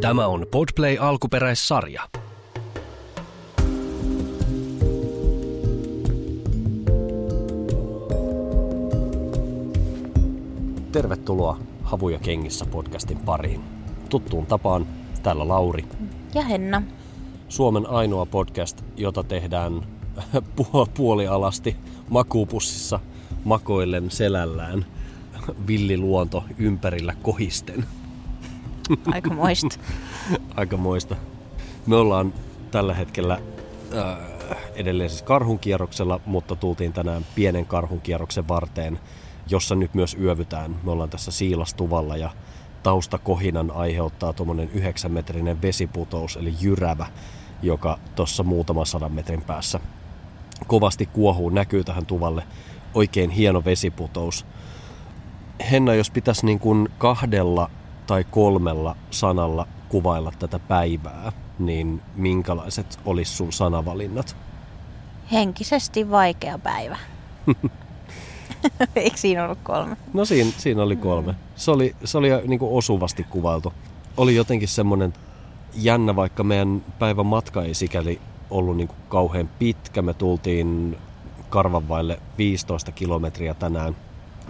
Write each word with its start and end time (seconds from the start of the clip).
Tämä 0.00 0.26
on 0.26 0.46
Podplay 0.50 0.96
alkuperäissarja. 1.00 2.02
Tervetuloa 10.92 11.58
Havuja 11.82 12.18
kengissä 12.18 12.66
podcastin 12.66 13.18
pariin. 13.18 13.60
Tuttuun 14.08 14.46
tapaan 14.46 14.86
täällä 15.22 15.48
Lauri. 15.48 15.84
Ja 16.34 16.42
Henna. 16.42 16.82
Suomen 17.48 17.86
ainoa 17.86 18.26
podcast, 18.26 18.82
jota 18.96 19.24
tehdään 19.24 19.86
puolialasti 20.96 21.76
makuupussissa 22.10 23.00
makoillen 23.44 24.10
selällään 24.10 24.86
villiluonto 25.66 26.44
ympärillä 26.58 27.14
kohisten. 27.22 27.84
Aika 29.14 29.34
moista. 29.34 29.76
Aika 30.56 30.76
moista. 30.76 31.16
Me 31.86 31.96
ollaan 31.96 32.32
tällä 32.70 32.94
hetkellä 32.94 33.40
äh, 33.96 34.16
edelleen 34.74 35.10
siis 35.10 35.22
karhunkierroksella, 35.22 36.20
mutta 36.26 36.56
tultiin 36.56 36.92
tänään 36.92 37.26
pienen 37.34 37.66
karhunkierroksen 37.66 38.48
varteen, 38.48 38.98
jossa 39.50 39.74
nyt 39.74 39.94
myös 39.94 40.16
yövytään. 40.20 40.76
Me 40.82 40.90
ollaan 40.90 41.10
tässä 41.10 41.30
siilastuvalla 41.30 42.16
ja 42.16 42.30
taustakohinan 42.82 43.70
aiheuttaa 43.70 44.32
tuommoinen 44.32 44.70
9 44.74 45.12
metrinen 45.12 45.62
vesiputous, 45.62 46.36
eli 46.36 46.54
jyrävä, 46.60 47.06
joka 47.62 47.98
tuossa 48.14 48.42
muutama 48.42 48.84
sadan 48.84 49.12
metrin 49.12 49.42
päässä 49.42 49.80
kovasti 50.66 51.06
kuohuu, 51.06 51.50
näkyy 51.50 51.84
tähän 51.84 52.06
tuvalle. 52.06 52.42
Oikein 52.94 53.30
hieno 53.30 53.64
vesiputous. 53.64 54.46
Henna, 55.70 55.94
jos 55.94 56.10
pitäisi 56.10 56.46
niin 56.46 56.58
kuin 56.58 56.88
kahdella 56.98 57.70
tai 58.10 58.24
kolmella 58.30 58.96
sanalla 59.10 59.66
kuvailla 59.88 60.32
tätä 60.38 60.58
päivää, 60.58 61.32
niin 61.58 62.02
minkälaiset 62.16 62.98
olisi 63.04 63.36
sun 63.36 63.52
sanavalinnat? 63.52 64.36
Henkisesti 65.32 66.10
vaikea 66.10 66.58
päivä. 66.58 66.96
Eikö 68.96 69.16
siinä 69.16 69.44
ollut 69.44 69.58
kolme? 69.62 69.96
No 70.12 70.24
siinä, 70.24 70.50
siinä 70.58 70.82
oli 70.82 70.96
kolme. 70.96 71.34
Se 71.56 71.70
oli, 71.70 71.96
se 72.04 72.18
oli 72.18 72.28
niin 72.46 72.58
kuin 72.58 72.72
osuvasti 72.72 73.26
kuvailtu. 73.30 73.72
Oli 74.16 74.34
jotenkin 74.34 74.68
semmoinen 74.68 75.12
jännä, 75.74 76.16
vaikka 76.16 76.44
meidän 76.44 76.84
päivän 76.98 77.26
matka 77.26 77.62
ei 77.62 77.74
sikäli 77.74 78.20
ollut 78.50 78.76
niin 78.76 78.88
kuin 78.88 78.98
kauhean 79.08 79.50
pitkä. 79.58 80.02
Me 80.02 80.14
tultiin 80.14 80.96
Karvanvaille 81.50 82.20
15 82.38 82.92
kilometriä 82.92 83.54
tänään, 83.54 83.96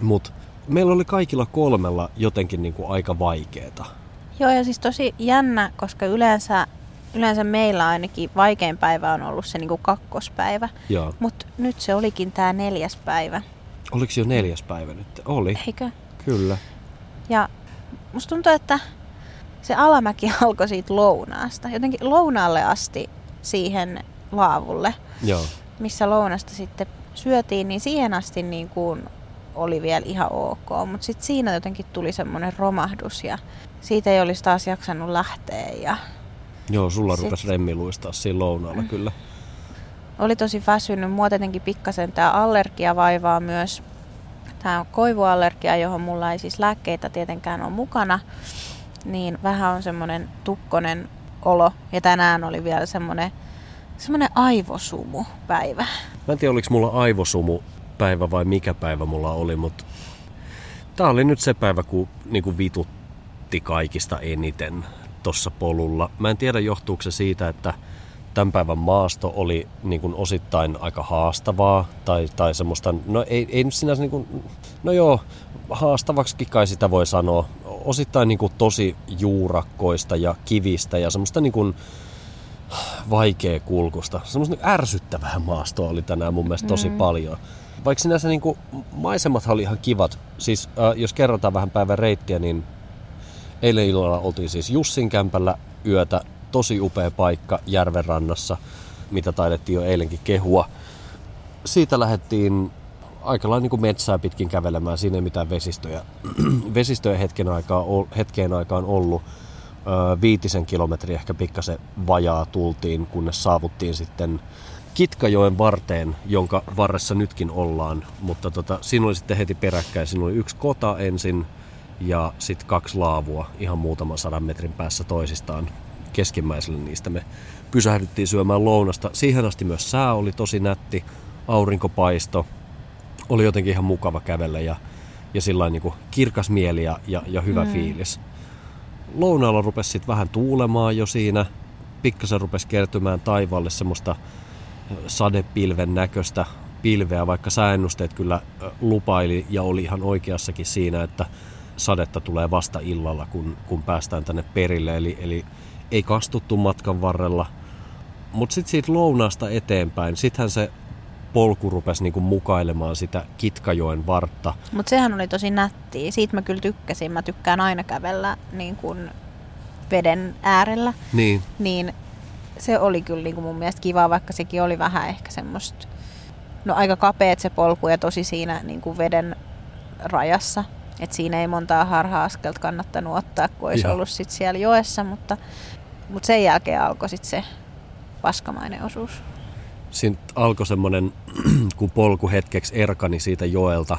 mutta 0.01 0.31
meillä 0.67 0.93
oli 0.93 1.05
kaikilla 1.05 1.45
kolmella 1.45 2.09
jotenkin 2.17 2.61
niin 2.61 2.73
kuin 2.73 2.91
aika 2.91 3.19
vaikeeta. 3.19 3.85
Joo, 4.39 4.51
ja 4.51 4.63
siis 4.63 4.79
tosi 4.79 5.15
jännä, 5.19 5.71
koska 5.77 6.05
yleensä, 6.05 6.67
yleensä 7.13 7.43
meillä 7.43 7.87
ainakin 7.87 8.29
vaikein 8.35 8.77
päivä 8.77 9.13
on 9.13 9.21
ollut 9.23 9.45
se 9.45 9.57
niin 9.57 9.67
kuin 9.67 9.81
kakkospäivä. 9.81 10.69
Mutta 11.19 11.45
nyt 11.57 11.81
se 11.81 11.95
olikin 11.95 12.31
tämä 12.31 12.53
neljäs 12.53 12.95
päivä. 12.95 13.41
Oliko 13.91 14.13
jo 14.17 14.23
neljäs 14.25 14.63
päivä 14.63 14.93
nyt? 14.93 15.21
Oli. 15.25 15.57
Eikö? 15.67 15.89
Kyllä. 16.25 16.57
Ja 17.29 17.49
musta 18.13 18.29
tuntuu, 18.29 18.51
että 18.51 18.79
se 19.61 19.75
alamäki 19.75 20.31
alkoi 20.45 20.67
siitä 20.67 20.95
lounaasta. 20.95 21.69
Jotenkin 21.69 22.09
lounaalle 22.09 22.63
asti 22.63 23.09
siihen 23.41 24.03
laavulle, 24.31 24.93
Joo. 25.23 25.41
missä 25.79 26.09
lounasta 26.09 26.53
sitten 26.53 26.87
syötiin, 27.15 27.67
niin 27.67 27.79
siihen 27.79 28.13
asti 28.13 28.43
niin 28.43 28.69
kuin 28.69 29.03
oli 29.55 29.81
vielä 29.81 30.05
ihan 30.05 30.31
ok. 30.31 30.69
Mutta 30.91 31.05
sitten 31.05 31.25
siinä 31.25 31.53
jotenkin 31.53 31.85
tuli 31.93 32.11
semmoinen 32.11 32.53
romahdus 32.57 33.23
ja 33.23 33.37
siitä 33.81 34.09
ei 34.09 34.21
olisi 34.21 34.43
taas 34.43 34.67
jaksanut 34.67 35.09
lähteä. 35.09 35.69
Ja 35.81 35.97
Joo, 36.69 36.89
sulla 36.89 37.15
sit... 37.15 37.23
rupesi 37.23 37.47
remmi 37.47 37.75
luistaa 37.75 38.11
siinä 38.11 38.39
lounaalla 38.39 38.81
mm. 38.81 38.87
kyllä. 38.87 39.11
Oli 40.19 40.35
tosi 40.35 40.63
väsynyt. 40.67 41.11
Mua 41.11 41.29
tietenkin 41.29 41.61
pikkasen 41.61 42.11
tämä 42.11 42.31
allergia 42.31 42.95
vaivaa 42.95 43.39
myös. 43.39 43.83
Tämä 44.63 44.79
on 44.79 44.85
koivuallergia, 44.91 45.75
johon 45.75 46.01
mulla 46.01 46.31
ei 46.31 46.39
siis 46.39 46.59
lääkkeitä 46.59 47.09
tietenkään 47.09 47.61
ole 47.61 47.69
mukana. 47.69 48.19
Niin 49.05 49.37
vähän 49.43 49.75
on 49.75 49.83
semmoinen 49.83 50.29
tukkonen 50.43 51.09
olo. 51.45 51.71
Ja 51.91 52.01
tänään 52.01 52.43
oli 52.43 52.63
vielä 52.63 52.85
semmoinen, 52.85 53.31
semmoinen 53.97 54.29
aivosumu 54.35 55.23
päivä. 55.47 55.85
Mä 56.27 56.31
en 56.31 56.37
tiedä, 56.37 56.51
oliko 56.51 56.67
mulla 56.71 56.87
aivosumu 56.87 57.59
päivä 58.01 58.31
vai 58.31 58.45
mikä 58.45 58.73
päivä 58.73 59.05
mulla 59.05 59.31
oli, 59.31 59.55
mutta 59.55 59.83
tää 60.95 61.09
oli 61.09 61.23
nyt 61.23 61.39
se 61.39 61.53
päivä, 61.53 61.83
kun 61.83 62.07
niin 62.25 62.43
kuin 62.43 62.57
vitutti 62.57 63.59
kaikista 63.59 64.19
eniten 64.19 64.85
tossa 65.23 65.51
polulla. 65.51 66.09
Mä 66.19 66.29
en 66.29 66.37
tiedä, 66.37 66.59
johtuuko 66.59 67.01
se 67.01 67.11
siitä, 67.11 67.47
että 67.47 67.73
tämän 68.33 68.51
päivän 68.51 68.77
maasto 68.77 69.33
oli 69.35 69.67
niin 69.83 70.01
kuin 70.01 70.15
osittain 70.15 70.77
aika 70.79 71.03
haastavaa 71.03 71.87
tai, 72.05 72.27
tai 72.35 72.53
semmoista, 72.53 72.93
no 73.05 73.25
ei, 73.27 73.47
ei 73.51 73.63
nyt 73.63 73.73
sinänsä 73.73 74.03
niin 74.03 74.11
kuin, 74.11 74.43
no 74.83 74.91
joo, 74.91 75.19
haastavaksi 75.69 76.45
kai 76.45 76.67
sitä 76.67 76.91
voi 76.91 77.05
sanoa. 77.05 77.45
Osittain 77.85 78.27
niin 78.27 78.39
kuin 78.39 78.53
tosi 78.57 78.95
juurakkoista 79.19 80.15
ja 80.15 80.35
kivistä 80.45 80.97
ja 80.97 81.09
semmoista 81.09 81.41
niin 81.41 81.53
kuin 81.53 81.75
vaikea 83.09 83.59
kulkusta. 83.59 84.21
Semmoista 84.23 84.55
niin 84.55 84.67
ärsyttävää 84.67 85.39
maastoa 85.39 85.89
oli 85.89 86.01
tänään 86.01 86.33
mun 86.33 86.45
mielestä 86.45 86.67
tosi 86.67 86.89
mm. 86.89 86.97
paljon. 86.97 87.37
Vaikka 87.85 88.01
sinänsä 88.01 88.27
niin 88.27 88.41
kuin, 88.41 88.57
maisemat 88.91 89.43
oli 89.47 89.61
ihan 89.61 89.77
kivat. 89.81 90.19
Siis 90.37 90.67
äh, 90.67 90.97
jos 90.97 91.13
kerrotaan 91.13 91.53
vähän 91.53 91.69
päivän 91.69 91.99
reittiä, 91.99 92.39
niin 92.39 92.63
eilen 93.61 93.85
illalla 93.85 94.19
oltiin 94.19 94.49
siis 94.49 94.69
Jussin 94.69 95.09
kämpällä 95.09 95.57
yötä. 95.85 96.21
Tosi 96.51 96.81
upea 96.81 97.11
paikka 97.11 97.59
järven 97.65 98.05
rannassa, 98.05 98.57
mitä 99.11 99.31
taidettiin 99.31 99.75
jo 99.75 99.81
eilenkin 99.81 100.19
kehua. 100.23 100.69
Siitä 101.65 101.99
lähdettiin 101.99 102.71
aika 103.23 103.49
lailla 103.49 103.61
niin 103.61 103.69
kuin 103.69 103.81
metsää 103.81 104.19
pitkin 104.19 104.49
kävelemään. 104.49 104.97
Siinä 104.97 105.15
ei 105.15 105.21
mitään 105.21 105.49
vesistöjä, 105.49 106.01
vesistöjä 106.73 107.17
hetken 107.17 107.49
aikaa, 107.49 107.83
hetkeen 108.17 108.53
aikaan 108.53 108.85
ollut. 108.85 109.21
Viitisen 110.21 110.65
kilometriä 110.65 111.15
ehkä 111.15 111.33
pikkasen 111.33 111.77
vajaa 112.07 112.45
tultiin, 112.45 113.05
kunnes 113.05 113.43
saavuttiin 113.43 113.93
sitten 113.93 114.39
Kitkajoen 114.93 115.57
varteen, 115.57 116.15
jonka 116.25 116.63
varressa 116.77 117.15
nytkin 117.15 117.51
ollaan. 117.51 118.03
Mutta 118.21 118.51
tota, 118.51 118.77
siinä 118.81 119.05
oli 119.05 119.15
sitten 119.15 119.37
heti 119.37 119.55
peräkkäin. 119.55 120.07
Siinä 120.07 120.25
oli 120.25 120.33
yksi 120.33 120.55
kota 120.55 120.99
ensin 120.99 121.45
ja 122.01 122.33
sitten 122.39 122.67
kaksi 122.67 122.97
laavua 122.97 123.49
ihan 123.59 123.77
muutaman 123.77 124.17
sadan 124.17 124.43
metrin 124.43 124.73
päässä 124.73 125.03
toisistaan. 125.03 125.69
Keskimmäisellä 126.13 126.79
niistä 126.79 127.09
me 127.09 127.25
pysähdyttiin 127.71 128.27
syömään 128.27 128.65
lounasta. 128.65 129.09
Siihen 129.13 129.45
asti 129.45 129.65
myös 129.65 129.91
sää 129.91 130.13
oli 130.13 130.31
tosi 130.31 130.59
nätti, 130.59 131.03
aurinkopaisto. 131.47 132.45
Oli 133.29 133.43
jotenkin 133.43 133.71
ihan 133.71 133.85
mukava 133.85 134.19
kävellä 134.19 134.59
ja, 134.59 134.75
ja 135.33 135.41
sillä 135.41 135.69
niin 135.69 135.93
kirkas 136.11 136.49
mieli 136.49 136.83
ja, 136.83 136.99
ja, 137.07 137.21
ja 137.27 137.41
hyvä 137.41 137.65
mm. 137.65 137.71
fiilis. 137.71 138.19
Lounaalla 139.15 139.61
rupesi 139.61 139.89
sitten 139.89 140.07
vähän 140.07 140.29
tuulemaan 140.29 140.97
jo 140.97 141.05
siinä. 141.05 141.45
Pikkasen 142.01 142.41
rupesi 142.41 142.67
kertymään 142.67 143.19
taivaalle 143.19 143.69
semmoista 143.69 144.15
sadepilven 145.07 145.95
näköistä 145.95 146.45
pilveä, 146.81 147.27
vaikka 147.27 147.49
sääennusteet 147.49 148.13
kyllä 148.13 148.41
lupaili 148.81 149.45
ja 149.49 149.63
oli 149.63 149.83
ihan 149.83 150.03
oikeassakin 150.03 150.65
siinä, 150.65 151.03
että 151.03 151.25
sadetta 151.77 152.19
tulee 152.19 152.51
vasta 152.51 152.79
illalla, 152.79 153.25
kun, 153.25 153.57
kun 153.67 153.83
päästään 153.83 154.23
tänne 154.23 154.43
perille. 154.43 154.97
Eli, 154.97 155.17
eli 155.21 155.45
ei 155.91 156.03
kastuttu 156.03 156.57
matkan 156.57 157.01
varrella. 157.01 157.45
Mutta 158.33 158.53
sitten 158.53 158.71
siitä 158.71 158.93
lounaasta 158.93 159.49
eteenpäin, 159.49 160.17
sittenhän 160.17 160.49
se 160.49 160.71
polku 161.33 161.69
rupesi 161.69 162.03
niinku 162.03 162.19
mukailemaan 162.19 162.95
sitä 162.95 163.25
Kitkajoen 163.37 164.07
vartta. 164.07 164.53
Mutta 164.71 164.89
sehän 164.89 165.13
oli 165.13 165.27
tosi 165.27 165.49
nättiä. 165.49 166.11
Siitä 166.11 166.35
mä 166.35 166.41
kyllä 166.41 166.61
tykkäsin. 166.61 167.11
Mä 167.11 167.21
tykkään 167.21 167.59
aina 167.59 167.83
kävellä 167.83 168.37
niin 168.51 168.75
kuin 168.75 169.09
veden 169.91 170.35
äärellä. 170.43 170.93
Niin. 171.13 171.43
Niin 171.59 171.93
se 172.61 172.79
oli 172.79 173.01
kyllä 173.01 173.23
niin 173.23 173.35
kuin 173.35 173.45
mun 173.45 173.55
mielestä 173.55 173.81
kiva, 173.81 174.09
vaikka 174.09 174.33
sekin 174.33 174.63
oli 174.63 174.79
vähän 174.79 175.09
ehkä 175.09 175.31
semmoista, 175.31 175.87
no 176.65 176.75
aika 176.75 176.95
kapeet 176.95 177.39
se 177.39 177.49
polku 177.49 177.87
ja 177.87 177.97
tosi 177.97 178.23
siinä 178.23 178.61
niin 178.63 178.81
kuin 178.81 178.97
veden 178.97 179.35
rajassa. 180.03 180.63
Et 180.99 181.13
siinä 181.13 181.41
ei 181.41 181.47
montaa 181.47 181.85
harha-askelta 181.85 182.59
kannattanut 182.59 183.17
ottaa, 183.17 183.47
kun 183.47 183.69
olisi 183.69 183.87
Joo. 183.87 183.93
ollut 183.93 184.09
sit 184.09 184.29
siellä 184.29 184.59
joessa, 184.59 185.03
mutta, 185.03 185.37
mutta 186.09 186.27
sen 186.27 186.43
jälkeen 186.43 186.81
alkoi 186.81 187.09
sit 187.09 187.23
se 187.23 187.43
paskamainen 188.21 188.83
osuus. 188.83 189.11
Siinä 189.91 190.17
alkoi 190.35 190.65
semmoinen, 190.65 191.13
kun 191.77 191.91
polku 191.91 192.29
hetkeksi 192.29 192.81
erkani 192.81 193.19
siitä 193.19 193.45
joelta, 193.45 193.97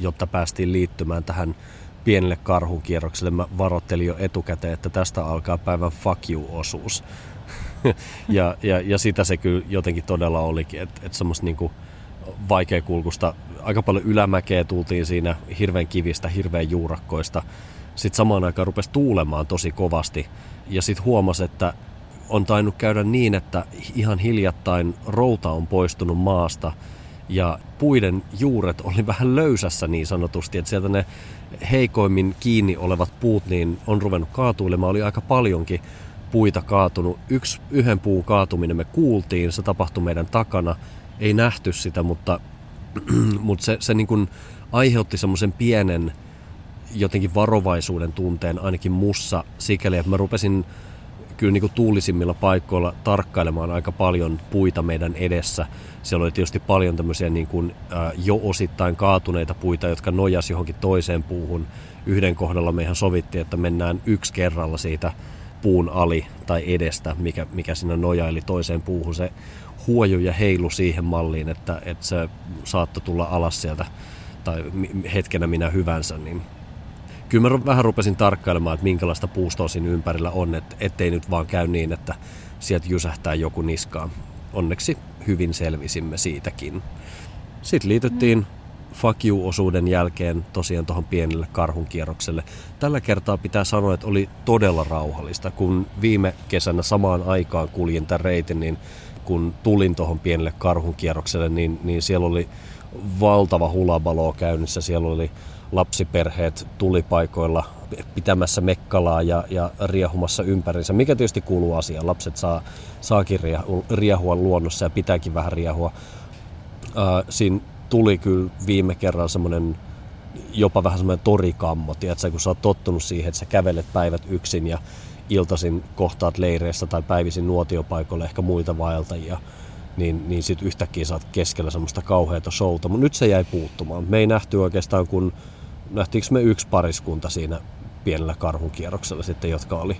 jotta 0.00 0.26
päästiin 0.26 0.72
liittymään 0.72 1.24
tähän 1.24 1.54
pienelle 2.04 2.36
karhukierrokselle. 2.36 3.30
Mä 3.30 3.46
varoittelin 3.58 4.06
jo 4.06 4.16
etukäteen, 4.18 4.74
että 4.74 4.88
tästä 4.88 5.24
alkaa 5.24 5.58
päivän 5.58 5.90
fuck 5.90 6.30
you-osuus. 6.30 7.04
ja, 8.28 8.56
ja, 8.62 8.80
ja 8.80 8.98
sitä 8.98 9.24
se 9.24 9.36
kyllä 9.36 9.64
jotenkin 9.68 10.04
todella 10.04 10.40
olikin, 10.40 10.82
että 10.82 11.00
et 11.04 11.14
semmoista 11.14 11.44
niinku 11.44 11.72
kulkusta, 12.84 13.34
aika 13.62 13.82
paljon 13.82 14.04
ylämäkeä 14.04 14.64
tultiin 14.64 15.06
siinä, 15.06 15.36
hirveän 15.58 15.86
kivistä, 15.86 16.28
hirveän 16.28 16.70
juurakkoista. 16.70 17.42
sitten 17.94 18.16
samaan 18.16 18.44
aikaan 18.44 18.66
rupesi 18.66 18.90
tuulemaan 18.90 19.46
tosi 19.46 19.72
kovasti. 19.72 20.26
Ja 20.68 20.82
sitten 20.82 21.04
huomasi, 21.04 21.44
että 21.44 21.74
on 22.28 22.46
tainnut 22.46 22.74
käydä 22.78 23.04
niin, 23.04 23.34
että 23.34 23.64
ihan 23.94 24.18
hiljattain 24.18 24.94
routa 25.06 25.50
on 25.50 25.66
poistunut 25.66 26.18
maasta 26.18 26.72
ja 27.28 27.58
puiden 27.78 28.22
juuret 28.38 28.80
oli 28.80 29.06
vähän 29.06 29.36
löysässä 29.36 29.88
niin 29.88 30.06
sanotusti, 30.06 30.58
että 30.58 30.68
sieltä 30.68 30.88
ne 30.88 31.06
heikoimmin 31.70 32.36
kiinni 32.40 32.76
olevat 32.76 33.12
puut 33.20 33.46
niin 33.46 33.78
on 33.86 34.02
ruvennut 34.02 34.28
kaatuilemaan, 34.32 34.90
oli 34.90 35.02
aika 35.02 35.20
paljonkin 35.20 35.80
puita 36.30 36.62
kaatunut. 36.62 37.18
Yksi 37.28 37.60
yhden 37.70 37.98
puun 37.98 38.24
kaatuminen 38.24 38.76
me 38.76 38.84
kuultiin, 38.84 39.52
se 39.52 39.62
tapahtui 39.62 40.02
meidän 40.02 40.26
takana, 40.26 40.76
ei 41.20 41.32
nähty 41.34 41.72
sitä, 41.72 42.02
mutta, 42.02 42.40
mutta 43.40 43.64
se, 43.64 43.76
se 43.80 43.94
niin 43.94 44.06
kuin 44.06 44.28
aiheutti 44.72 45.16
semmoisen 45.16 45.52
pienen 45.52 46.12
jotenkin 46.94 47.34
varovaisuuden 47.34 48.12
tunteen 48.12 48.58
ainakin 48.58 48.92
mussa 48.92 49.44
sikäli, 49.58 49.96
että 49.96 50.10
mä 50.10 50.16
rupesin 50.16 50.64
kyllä 51.36 51.52
niin 51.52 51.60
kuin 51.60 51.72
tuulisimmilla 51.72 52.34
paikoilla 52.34 52.94
tarkkailemaan 53.04 53.70
aika 53.70 53.92
paljon 53.92 54.40
puita 54.50 54.82
meidän 54.82 55.14
edessä. 55.14 55.66
Siellä 56.02 56.24
oli 56.24 56.32
tietysti 56.32 56.60
paljon 56.60 56.96
tämmöisiä 56.96 57.30
niin 57.30 57.46
kuin, 57.46 57.74
äh, 57.92 58.12
jo 58.24 58.40
osittain 58.42 58.96
kaatuneita 58.96 59.54
puita, 59.54 59.88
jotka 59.88 60.10
nojas 60.10 60.50
johonkin 60.50 60.74
toiseen 60.74 61.22
puuhun. 61.22 61.66
Yhden 62.06 62.34
kohdalla 62.34 62.72
meihän 62.72 62.96
sovittiin, 62.96 63.42
että 63.42 63.56
mennään 63.56 64.00
yksi 64.06 64.32
kerralla 64.32 64.78
siitä 64.78 65.12
puun 65.62 65.88
ali 65.88 66.26
tai 66.46 66.74
edestä, 66.74 67.16
mikä, 67.18 67.46
mikä 67.52 67.74
siinä 67.74 67.96
nojaili 67.96 68.40
toiseen 68.40 68.82
puuhun. 68.82 69.14
Se 69.14 69.32
huoju 69.86 70.18
ja 70.18 70.32
heilu 70.32 70.70
siihen 70.70 71.04
malliin, 71.04 71.48
että, 71.48 71.82
että 71.84 72.06
se 72.06 72.28
saattoi 72.64 73.02
tulla 73.02 73.24
alas 73.24 73.62
sieltä 73.62 73.86
tai 74.44 74.64
hetkenä 75.14 75.46
minä 75.46 75.70
hyvänsä, 75.70 76.18
niin 76.18 76.42
kyllä 77.28 77.48
mä 77.48 77.64
vähän 77.64 77.84
rupesin 77.84 78.16
tarkkailemaan, 78.16 78.74
että 78.74 78.84
minkälaista 78.84 79.28
puustoa 79.28 79.68
siinä 79.68 79.88
ympärillä 79.88 80.30
on, 80.30 80.54
että 80.54 80.76
ettei 80.80 81.10
nyt 81.10 81.30
vaan 81.30 81.46
käy 81.46 81.66
niin, 81.66 81.92
että 81.92 82.14
sieltä 82.60 82.86
jysähtää 82.88 83.34
joku 83.34 83.62
niskaan. 83.62 84.10
Onneksi 84.52 84.98
hyvin 85.26 85.54
selvisimme 85.54 86.18
siitäkin. 86.18 86.82
Sitten 87.62 87.88
liityttiin 87.88 88.46
fuck 88.98 89.24
you-osuuden 89.24 89.88
jälkeen 89.88 90.46
tosiaan 90.52 90.86
tuohon 90.86 91.04
pienelle 91.04 91.48
karhunkierrokselle. 91.52 92.44
Tällä 92.78 93.00
kertaa 93.00 93.38
pitää 93.38 93.64
sanoa, 93.64 93.94
että 93.94 94.06
oli 94.06 94.28
todella 94.44 94.86
rauhallista. 94.90 95.50
Kun 95.50 95.86
viime 96.00 96.34
kesänä 96.48 96.82
samaan 96.82 97.22
aikaan 97.26 97.68
kuljin 97.68 98.06
tämän 98.06 98.20
reitin, 98.20 98.60
niin 98.60 98.78
kun 99.24 99.54
tulin 99.62 99.94
tuohon 99.94 100.18
pienelle 100.18 100.52
karhunkierrokselle, 100.58 101.48
niin, 101.48 101.80
niin 101.84 102.02
siellä 102.02 102.26
oli 102.26 102.48
valtava 103.20 103.70
hulabalo 103.70 104.32
käynnissä. 104.32 104.80
Siellä 104.80 105.08
oli 105.08 105.30
lapsiperheet 105.72 106.66
tulipaikoilla 106.78 107.64
pitämässä 108.14 108.60
mekkalaa 108.60 109.22
ja, 109.22 109.44
ja 109.50 109.70
riehumassa 109.84 110.42
ympärinsä, 110.42 110.92
mikä 110.92 111.16
tietysti 111.16 111.40
kuuluu 111.40 111.74
asiaan. 111.74 112.06
Lapset 112.06 112.36
saa, 112.36 112.62
saakin 113.00 113.40
riehua 113.90 114.36
luonnossa 114.36 114.84
ja 114.84 114.90
pitääkin 114.90 115.34
vähän 115.34 115.52
riehua. 115.52 115.92
Äh, 116.86 117.24
siinä 117.28 117.60
tuli 117.88 118.18
kyllä 118.18 118.50
viime 118.66 118.94
kerralla 118.94 119.28
semmoinen 119.28 119.76
jopa 120.52 120.84
vähän 120.84 120.98
semmoinen 120.98 121.24
torikammo, 121.24 121.94
tiedätkö, 121.94 122.30
kun 122.30 122.40
sä 122.40 122.50
oot 122.50 122.62
tottunut 122.62 123.02
siihen, 123.02 123.28
että 123.28 123.38
sä 123.38 123.46
kävelet 123.46 123.86
päivät 123.92 124.22
yksin 124.28 124.66
ja 124.66 124.78
iltaisin 125.30 125.84
kohtaat 125.94 126.38
leireissä 126.38 126.86
tai 126.86 127.02
päivisin 127.02 127.46
nuotiopaikoilla 127.46 128.24
ehkä 128.24 128.42
muita 128.42 128.78
vaeltajia, 128.78 129.38
niin, 129.96 130.28
niin 130.28 130.42
sitten 130.42 130.66
yhtäkkiä 130.66 131.04
saat 131.04 131.24
keskellä 131.32 131.70
semmoista 131.70 132.02
kauheata 132.02 132.50
showta. 132.50 132.88
Mutta 132.88 133.02
nyt 133.02 133.14
se 133.14 133.26
jäi 133.26 133.44
puuttumaan. 133.44 134.04
Me 134.08 134.18
ei 134.18 134.26
nähty 134.26 134.56
oikeastaan, 134.56 135.06
kun 135.06 135.32
nähtiinkö 135.90 136.28
me 136.30 136.42
yksi 136.42 136.66
pariskunta 136.66 137.28
siinä 137.28 137.60
pienellä 138.04 138.34
karhunkierroksella 138.38 139.22
sitten, 139.22 139.50
jotka 139.50 139.76
oli, 139.76 139.96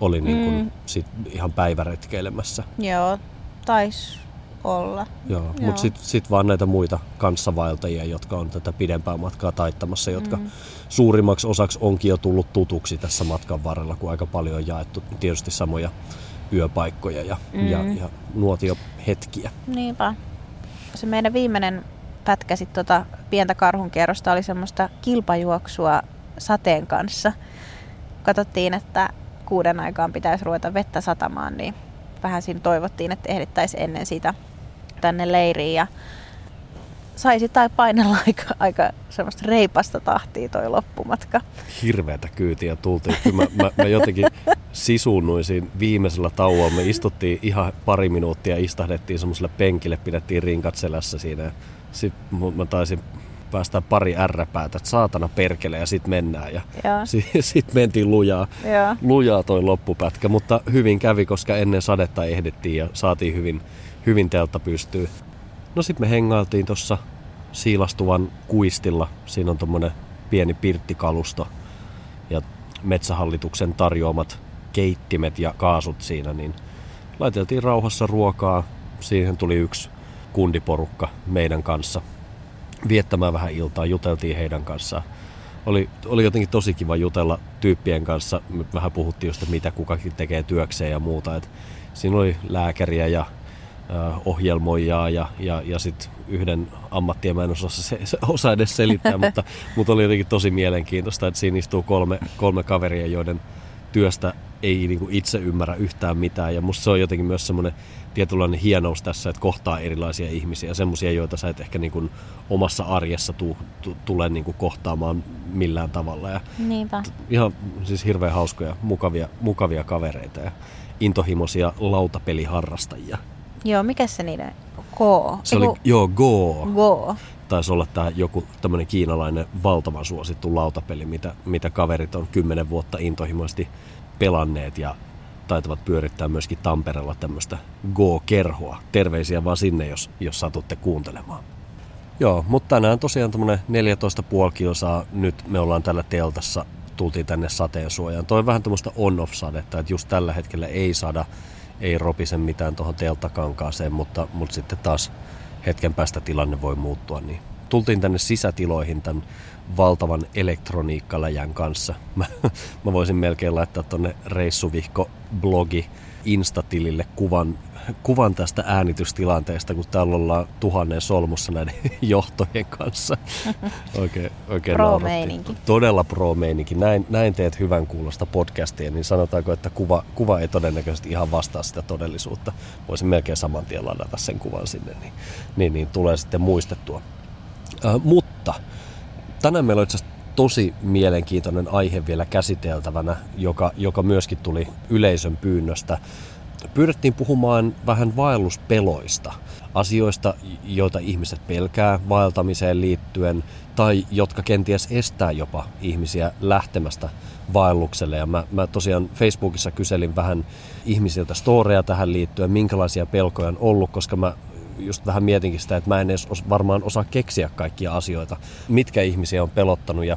oli 0.00 0.20
niin 0.20 0.44
kuin 0.44 0.64
mm. 0.64 0.70
sit 0.86 1.06
ihan 1.30 1.52
päiväretkeilemässä. 1.52 2.64
Joo, 2.78 3.18
taisi 3.66 4.23
olla. 4.64 5.06
Joo, 5.26 5.42
Joo. 5.42 5.54
mutta 5.60 5.80
sitten 5.80 6.04
sit 6.04 6.30
vaan 6.30 6.46
näitä 6.46 6.66
muita 6.66 6.98
kanssavaeltajia, 7.18 8.04
jotka 8.04 8.36
on 8.36 8.50
tätä 8.50 8.72
pidempää 8.72 9.16
matkaa 9.16 9.52
taittamassa, 9.52 10.10
jotka 10.10 10.36
mm. 10.36 10.50
suurimmaksi 10.88 11.46
osaksi 11.46 11.78
onkin 11.82 12.08
jo 12.08 12.16
tullut 12.16 12.52
tutuksi 12.52 12.98
tässä 12.98 13.24
matkan 13.24 13.64
varrella, 13.64 13.96
kun 13.96 14.10
aika 14.10 14.26
paljon 14.26 14.56
on 14.56 14.66
jaettu 14.66 15.02
tietysti 15.20 15.50
samoja 15.50 15.90
yöpaikkoja 16.52 17.22
ja, 17.22 17.36
mm. 17.52 17.68
ja, 17.68 17.78
ja 17.84 18.08
nuotiohetkiä. 18.34 19.50
Niinpä. 19.66 20.14
Se 20.94 21.06
meidän 21.06 21.32
viimeinen 21.32 21.84
pätkä 22.24 22.56
sit 22.56 22.72
tota 22.72 23.06
pientä 23.30 23.54
karhunkierrosta 23.54 24.32
oli 24.32 24.42
semmoista 24.42 24.88
kilpajuoksua 25.02 26.02
sateen 26.38 26.86
kanssa. 26.86 27.32
Katsottiin, 28.22 28.74
että 28.74 29.08
kuuden 29.46 29.80
aikaan 29.80 30.12
pitäisi 30.12 30.44
ruveta 30.44 30.74
vettä 30.74 31.00
satamaan, 31.00 31.56
niin 31.56 31.74
vähän 32.22 32.42
siinä 32.42 32.60
toivottiin, 32.60 33.12
että 33.12 33.32
ehdittäisiin 33.32 33.82
ennen 33.82 34.06
sitä 34.06 34.34
tänne 35.04 35.32
leiriin. 35.32 35.74
Ja 35.74 35.86
saisi 37.16 37.48
tai 37.48 37.68
painella 37.76 38.16
aika, 38.26 38.44
aika 38.58 38.90
semmoista 39.10 39.42
reipasta 39.46 40.00
tahtia 40.00 40.48
toi 40.48 40.68
loppumatka. 40.68 41.40
Hirveätä 41.82 42.28
kyytiä 42.28 42.76
tultiin. 42.76 43.16
Kyllä 43.22 43.36
mä, 43.36 43.46
mä, 43.62 43.70
mä 43.76 43.84
jotenkin 43.84 44.26
sisuunnuin 44.72 45.44
siinä 45.44 45.66
viimeisellä 45.78 46.30
tauolla. 46.30 46.74
Me 46.74 46.82
istuttiin 46.82 47.38
ihan 47.42 47.72
pari 47.84 48.08
minuuttia, 48.08 48.56
istahdettiin 48.56 49.18
semmoiselle 49.18 49.50
penkille, 49.58 49.96
pidettiin 49.96 50.42
rinkat 50.42 50.74
selässä 50.74 51.18
siinä. 51.18 51.52
Sitten 51.92 52.38
mä 52.56 52.64
taisin 52.64 53.00
päästä 53.50 53.80
pari 53.80 54.16
ärräpäätä, 54.16 54.76
että 54.76 54.88
saatana 54.88 55.28
perkele 55.28 55.78
ja 55.78 55.86
sitten 55.86 56.10
mennään. 56.10 56.54
Ja 56.54 56.60
sitten 57.04 57.42
sit 57.42 57.74
mentiin 57.74 58.10
lujaa, 58.10 58.46
Joo. 58.64 58.96
lujaa 59.02 59.42
toi 59.42 59.62
loppupätkä, 59.62 60.28
mutta 60.28 60.60
hyvin 60.72 60.98
kävi, 60.98 61.26
koska 61.26 61.56
ennen 61.56 61.82
sadetta 61.82 62.24
ehdittiin 62.24 62.76
ja 62.76 62.88
saatiin 62.92 63.34
hyvin, 63.34 63.60
hyvin 64.06 64.30
teltta 64.30 64.58
pystyy. 64.58 65.08
No 65.74 65.82
sitten 65.82 66.06
me 66.06 66.10
hengailtiin 66.10 66.66
tuossa 66.66 66.98
siilastuvan 67.52 68.32
kuistilla. 68.48 69.08
Siinä 69.26 69.50
on 69.50 69.58
tommonen 69.58 69.90
pieni 70.30 70.54
pirttikalusto 70.54 71.48
ja 72.30 72.40
metsähallituksen 72.82 73.74
tarjoamat 73.74 74.38
keittimet 74.72 75.38
ja 75.38 75.54
kaasut 75.56 76.02
siinä, 76.02 76.32
niin 76.32 76.54
laiteltiin 77.18 77.62
rauhassa 77.62 78.06
ruokaa. 78.06 78.62
Siihen 79.00 79.36
tuli 79.36 79.54
yksi 79.54 79.88
kundiporukka 80.32 81.08
meidän 81.26 81.62
kanssa 81.62 82.02
viettämään 82.88 83.32
vähän 83.32 83.52
iltaa, 83.52 83.86
juteltiin 83.86 84.36
heidän 84.36 84.64
kanssaan. 84.64 85.02
Oli, 85.66 85.90
oli 86.06 86.24
jotenkin 86.24 86.48
tosi 86.48 86.74
kiva 86.74 86.96
jutella 86.96 87.38
tyyppien 87.60 88.04
kanssa. 88.04 88.40
Me 88.48 88.64
vähän 88.74 88.92
puhuttiin 88.92 89.28
just, 89.28 89.42
että 89.42 89.54
mitä 89.54 89.70
kukakin 89.70 90.12
tekee 90.12 90.42
työkseen 90.42 90.90
ja 90.90 90.98
muuta. 90.98 91.36
Et 91.36 91.50
siinä 91.94 92.16
oli 92.16 92.36
lääkäriä 92.48 93.06
ja 93.06 93.26
ohjelmoijaa 94.24 95.10
ja, 95.10 95.28
ja, 95.38 95.62
ja 95.66 95.78
sitten 95.78 96.08
yhden 96.28 96.68
ammattia 96.90 97.34
mä 97.34 97.44
en 97.44 97.50
osaa, 97.50 97.70
se, 97.70 98.00
se, 98.04 98.18
osaa 98.28 98.52
edes 98.52 98.76
selittää, 98.76 99.18
mutta, 99.24 99.44
mutta 99.76 99.92
oli 99.92 100.02
jotenkin 100.02 100.26
tosi 100.26 100.50
mielenkiintoista, 100.50 101.26
että 101.26 101.40
siinä 101.40 101.58
istuu 101.58 101.82
kolme, 101.82 102.18
kolme 102.36 102.62
kaveria, 102.62 103.06
joiden 103.06 103.40
työstä 103.92 104.34
ei 104.62 104.88
niin 104.88 104.98
kuin 104.98 105.14
itse 105.14 105.38
ymmärrä 105.38 105.74
yhtään 105.74 106.18
mitään. 106.18 106.54
Ja 106.54 106.60
musta 106.60 106.84
se 106.84 106.90
on 106.90 107.00
jotenkin 107.00 107.26
myös 107.26 107.46
semmoinen 107.46 107.74
tietynlainen 108.14 108.60
hienous 108.60 109.02
tässä, 109.02 109.30
että 109.30 109.40
kohtaa 109.40 109.78
erilaisia 109.78 110.30
ihmisiä, 110.30 110.74
semmoisia, 110.74 111.12
joita 111.12 111.36
sä 111.36 111.48
et 111.48 111.60
ehkä 111.60 111.78
niin 111.78 111.92
kuin 111.92 112.10
omassa 112.50 112.84
arjessa 112.84 113.32
tu, 113.32 113.56
tu, 113.82 113.96
tule 114.04 114.28
niin 114.28 114.44
kuin 114.44 114.56
kohtaamaan 114.58 115.24
millään 115.52 115.90
tavalla. 115.90 116.30
Ja 116.30 116.40
Niinpä. 116.58 117.02
Ihan 117.30 117.52
siis 117.84 118.04
hirveän 118.04 118.32
hauskoja, 118.32 118.76
mukavia, 118.82 119.28
mukavia 119.40 119.84
kavereita 119.84 120.40
ja 120.40 120.52
intohimoisia 121.00 121.72
lautapeliharrastajia. 121.78 123.18
Joo, 123.64 123.82
mikä 123.82 124.06
se 124.06 124.22
niiden? 124.22 124.52
Go. 124.98 125.38
Se 125.42 125.56
oli, 125.56 125.78
joo, 125.84 126.08
Go. 126.08 126.66
Go. 126.74 127.16
Taisi 127.48 127.72
olla 127.72 127.86
tämä 127.94 128.12
joku 128.16 128.44
tämmöinen 128.60 128.86
kiinalainen 128.86 129.46
valtavan 129.62 130.04
suosittu 130.04 130.54
lautapeli, 130.54 131.04
mitä, 131.04 131.34
mitä 131.44 131.70
kaverit 131.70 132.14
on 132.14 132.26
kymmenen 132.32 132.70
vuotta 132.70 132.98
intohimoisesti 133.00 133.68
pelanneet 134.18 134.78
ja 134.78 134.94
taitavat 135.48 135.84
pyörittää 135.84 136.28
myöskin 136.28 136.58
Tampereella 136.62 137.14
tämmöistä 137.14 137.58
Go-kerhoa. 137.94 138.78
Terveisiä 138.92 139.44
vaan 139.44 139.56
sinne, 139.56 139.88
jos, 139.88 140.10
jos 140.20 140.40
satutte 140.40 140.76
kuuntelemaan. 140.76 141.44
Joo, 142.20 142.44
mutta 142.48 142.68
tänään 142.68 142.98
tosiaan 142.98 143.30
tämmöinen 143.30 143.58
14,5 143.58 144.52
kilsaa. 144.54 145.04
Nyt 145.12 145.48
me 145.48 145.58
ollaan 145.58 145.82
tällä 145.82 146.02
teltassa, 146.02 146.64
tultiin 146.96 147.26
tänne 147.26 147.48
sateensuojaan. 147.48 148.26
Toi 148.26 148.38
on 148.38 148.46
vähän 148.46 148.62
tämmöistä 148.62 148.90
on-off-sadetta, 148.96 149.78
että 149.78 149.92
just 149.92 150.08
tällä 150.08 150.32
hetkellä 150.32 150.66
ei 150.66 150.94
sada, 150.94 151.24
ei 151.84 151.98
ropise 151.98 152.36
mitään 152.36 152.76
tuohon 152.76 152.94
telttakankaaseen, 152.94 153.92
mutta, 153.92 154.28
mutta 154.32 154.54
sitten 154.54 154.78
taas 154.78 155.12
hetken 155.66 155.94
päästä 155.94 156.20
tilanne 156.20 156.62
voi 156.62 156.76
muuttua. 156.76 157.20
Niin 157.20 157.40
tultiin 157.68 158.00
tänne 158.00 158.18
sisätiloihin 158.18 159.02
tämän 159.02 159.22
valtavan 159.76 160.22
elektroniikkaläjän 160.34 161.54
kanssa. 161.54 161.94
Mä, 162.16 162.26
mä 162.84 162.92
voisin 162.92 163.16
melkein 163.16 163.54
laittaa 163.54 163.82
tonne 163.82 164.16
reissuvihko-blogi 164.26 165.86
Instatilille 166.24 167.06
kuvan, 167.16 167.58
kuvan 168.02 168.34
tästä 168.34 168.64
äänitystilanteesta, 168.66 169.74
kun 169.74 169.84
täällä 169.90 170.16
ollaan 170.16 170.46
tuhannen 170.60 171.00
solmussa 171.00 171.52
näiden 171.52 171.74
johtojen 172.02 172.64
kanssa. 172.64 173.16
Oikein, 173.98 174.30
oikein 174.48 174.76
Pro-meininki. 174.76 175.56
Todella 175.66 176.04
pro-meininki. 176.04 176.74
Näin, 176.74 177.06
näin 177.10 177.34
teet 177.34 177.60
hyvän 177.60 177.86
kuulosta 177.86 178.26
podcastia, 178.26 178.90
niin 178.90 179.04
sanotaanko, 179.04 179.52
että 179.52 179.70
kuva, 179.70 180.04
kuva 180.14 180.40
ei 180.40 180.48
todennäköisesti 180.48 181.10
ihan 181.10 181.30
vastaa 181.30 181.62
sitä 181.62 181.82
todellisuutta. 181.82 182.52
Voisin 182.88 183.08
melkein 183.08 183.36
saman 183.36 183.66
tien 183.66 183.86
ladata 183.86 184.16
sen 184.16 184.38
kuvan 184.38 184.66
sinne, 184.66 184.92
niin, 185.00 185.12
niin, 185.56 185.72
niin 185.72 185.88
tulee 185.88 186.16
sitten 186.16 186.40
muistettua. 186.40 187.02
Äh, 187.84 187.94
mutta 188.04 188.54
tänään 189.42 189.64
meillä 189.64 189.80
on 189.80 189.84
itse 189.84 189.96
asiassa 189.96 190.13
tosi 190.36 190.74
mielenkiintoinen 190.82 191.68
aihe 191.68 192.06
vielä 192.06 192.24
käsiteltävänä, 192.24 193.16
joka, 193.36 193.72
joka 193.76 194.02
myöskin 194.02 194.38
tuli 194.38 194.68
yleisön 194.90 195.36
pyynnöstä. 195.36 195.98
Pyydettiin 196.74 197.14
puhumaan 197.14 197.74
vähän 197.86 198.16
vaelluspeloista, 198.16 199.32
asioista, 199.74 200.34
joita 200.64 200.98
ihmiset 200.98 201.46
pelkää 201.46 201.98
vaeltamiseen 202.08 202.80
liittyen, 202.80 203.44
tai 203.76 204.06
jotka 204.10 204.42
kenties 204.42 204.88
estää 204.90 205.30
jopa 205.30 205.66
ihmisiä 205.80 206.32
lähtemästä 206.40 207.08
vaellukselle. 207.52 208.16
Ja 208.16 208.26
mä, 208.26 208.44
mä 208.52 208.66
tosiaan 208.66 209.10
Facebookissa 209.14 209.70
kyselin 209.70 210.16
vähän 210.16 210.46
ihmisiltä 210.86 211.34
storeja 211.34 211.82
tähän 211.82 212.12
liittyen, 212.12 212.50
minkälaisia 212.50 213.06
pelkoja 213.06 213.48
on 213.48 213.58
ollut, 213.60 213.90
koska 213.90 214.16
mä 214.16 214.32
just 214.78 215.06
vähän 215.06 215.24
mietinkin 215.24 215.60
sitä, 215.60 215.76
että 215.76 215.90
mä 215.90 216.00
en 216.00 216.10
edes 216.10 216.28
varmaan 216.48 216.82
osaa 216.82 217.04
keksiä 217.04 217.50
kaikkia 217.54 217.96
asioita, 217.96 218.36
mitkä 218.68 219.02
ihmisiä 219.02 219.42
on 219.42 219.50
pelottanut 219.50 220.04
ja 220.04 220.16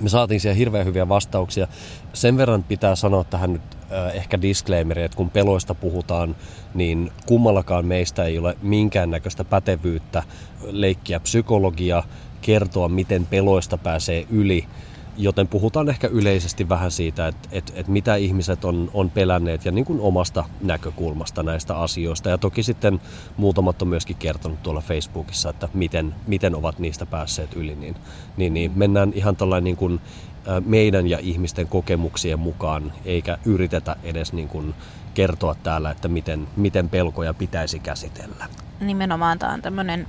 me 0.00 0.08
saatiin 0.08 0.40
siellä 0.40 0.56
hirveän 0.56 0.86
hyviä 0.86 1.08
vastauksia. 1.08 1.68
Sen 2.12 2.36
verran 2.36 2.62
pitää 2.62 2.96
sanoa 2.96 3.24
tähän 3.24 3.52
nyt 3.52 3.62
äh, 3.92 4.16
ehkä 4.16 4.42
disclaimeri, 4.42 5.02
että 5.02 5.16
kun 5.16 5.30
peloista 5.30 5.74
puhutaan, 5.74 6.36
niin 6.74 7.12
kummallakaan 7.26 7.86
meistä 7.86 8.24
ei 8.24 8.38
ole 8.38 8.56
minkäännäköistä 8.62 9.44
pätevyyttä 9.44 10.22
leikkiä 10.62 11.20
psykologia, 11.20 12.02
kertoa 12.42 12.88
miten 12.88 13.26
peloista 13.26 13.78
pääsee 13.78 14.26
yli 14.30 14.66
joten 15.16 15.48
puhutaan 15.48 15.88
ehkä 15.88 16.06
yleisesti 16.06 16.68
vähän 16.68 16.90
siitä, 16.90 17.28
että, 17.28 17.48
että, 17.52 17.72
että 17.76 17.92
mitä 17.92 18.16
ihmiset 18.16 18.64
on, 18.64 18.90
on 18.94 19.10
pelänneet 19.10 19.64
ja 19.64 19.72
niin 19.72 19.84
kuin 19.84 20.00
omasta 20.00 20.44
näkökulmasta 20.60 21.42
näistä 21.42 21.76
asioista. 21.76 22.28
Ja 22.28 22.38
toki 22.38 22.62
sitten 22.62 23.00
muutamat 23.36 23.82
on 23.82 23.88
myöskin 23.88 24.16
kertonut 24.16 24.62
tuolla 24.62 24.80
Facebookissa, 24.80 25.50
että 25.50 25.68
miten, 25.74 26.14
miten 26.26 26.54
ovat 26.54 26.78
niistä 26.78 27.06
päässeet 27.06 27.54
yli. 27.54 27.74
Niin, 27.74 27.94
niin, 28.36 28.54
niin 28.54 28.72
mennään 28.74 29.12
ihan 29.14 29.36
tällainen 29.36 29.64
niin 29.64 29.76
kuin 29.76 30.00
meidän 30.64 31.06
ja 31.06 31.18
ihmisten 31.18 31.68
kokemuksien 31.68 32.38
mukaan, 32.38 32.92
eikä 33.04 33.38
yritetä 33.44 33.96
edes 34.02 34.32
niin 34.32 34.48
kuin 34.48 34.74
kertoa 35.14 35.54
täällä, 35.54 35.90
että 35.90 36.08
miten, 36.08 36.48
miten 36.56 36.88
pelkoja 36.88 37.34
pitäisi 37.34 37.78
käsitellä. 37.78 38.48
Nimenomaan 38.80 39.38
tämä 39.38 39.52
on 39.52 39.62
tämmöinen 39.62 40.06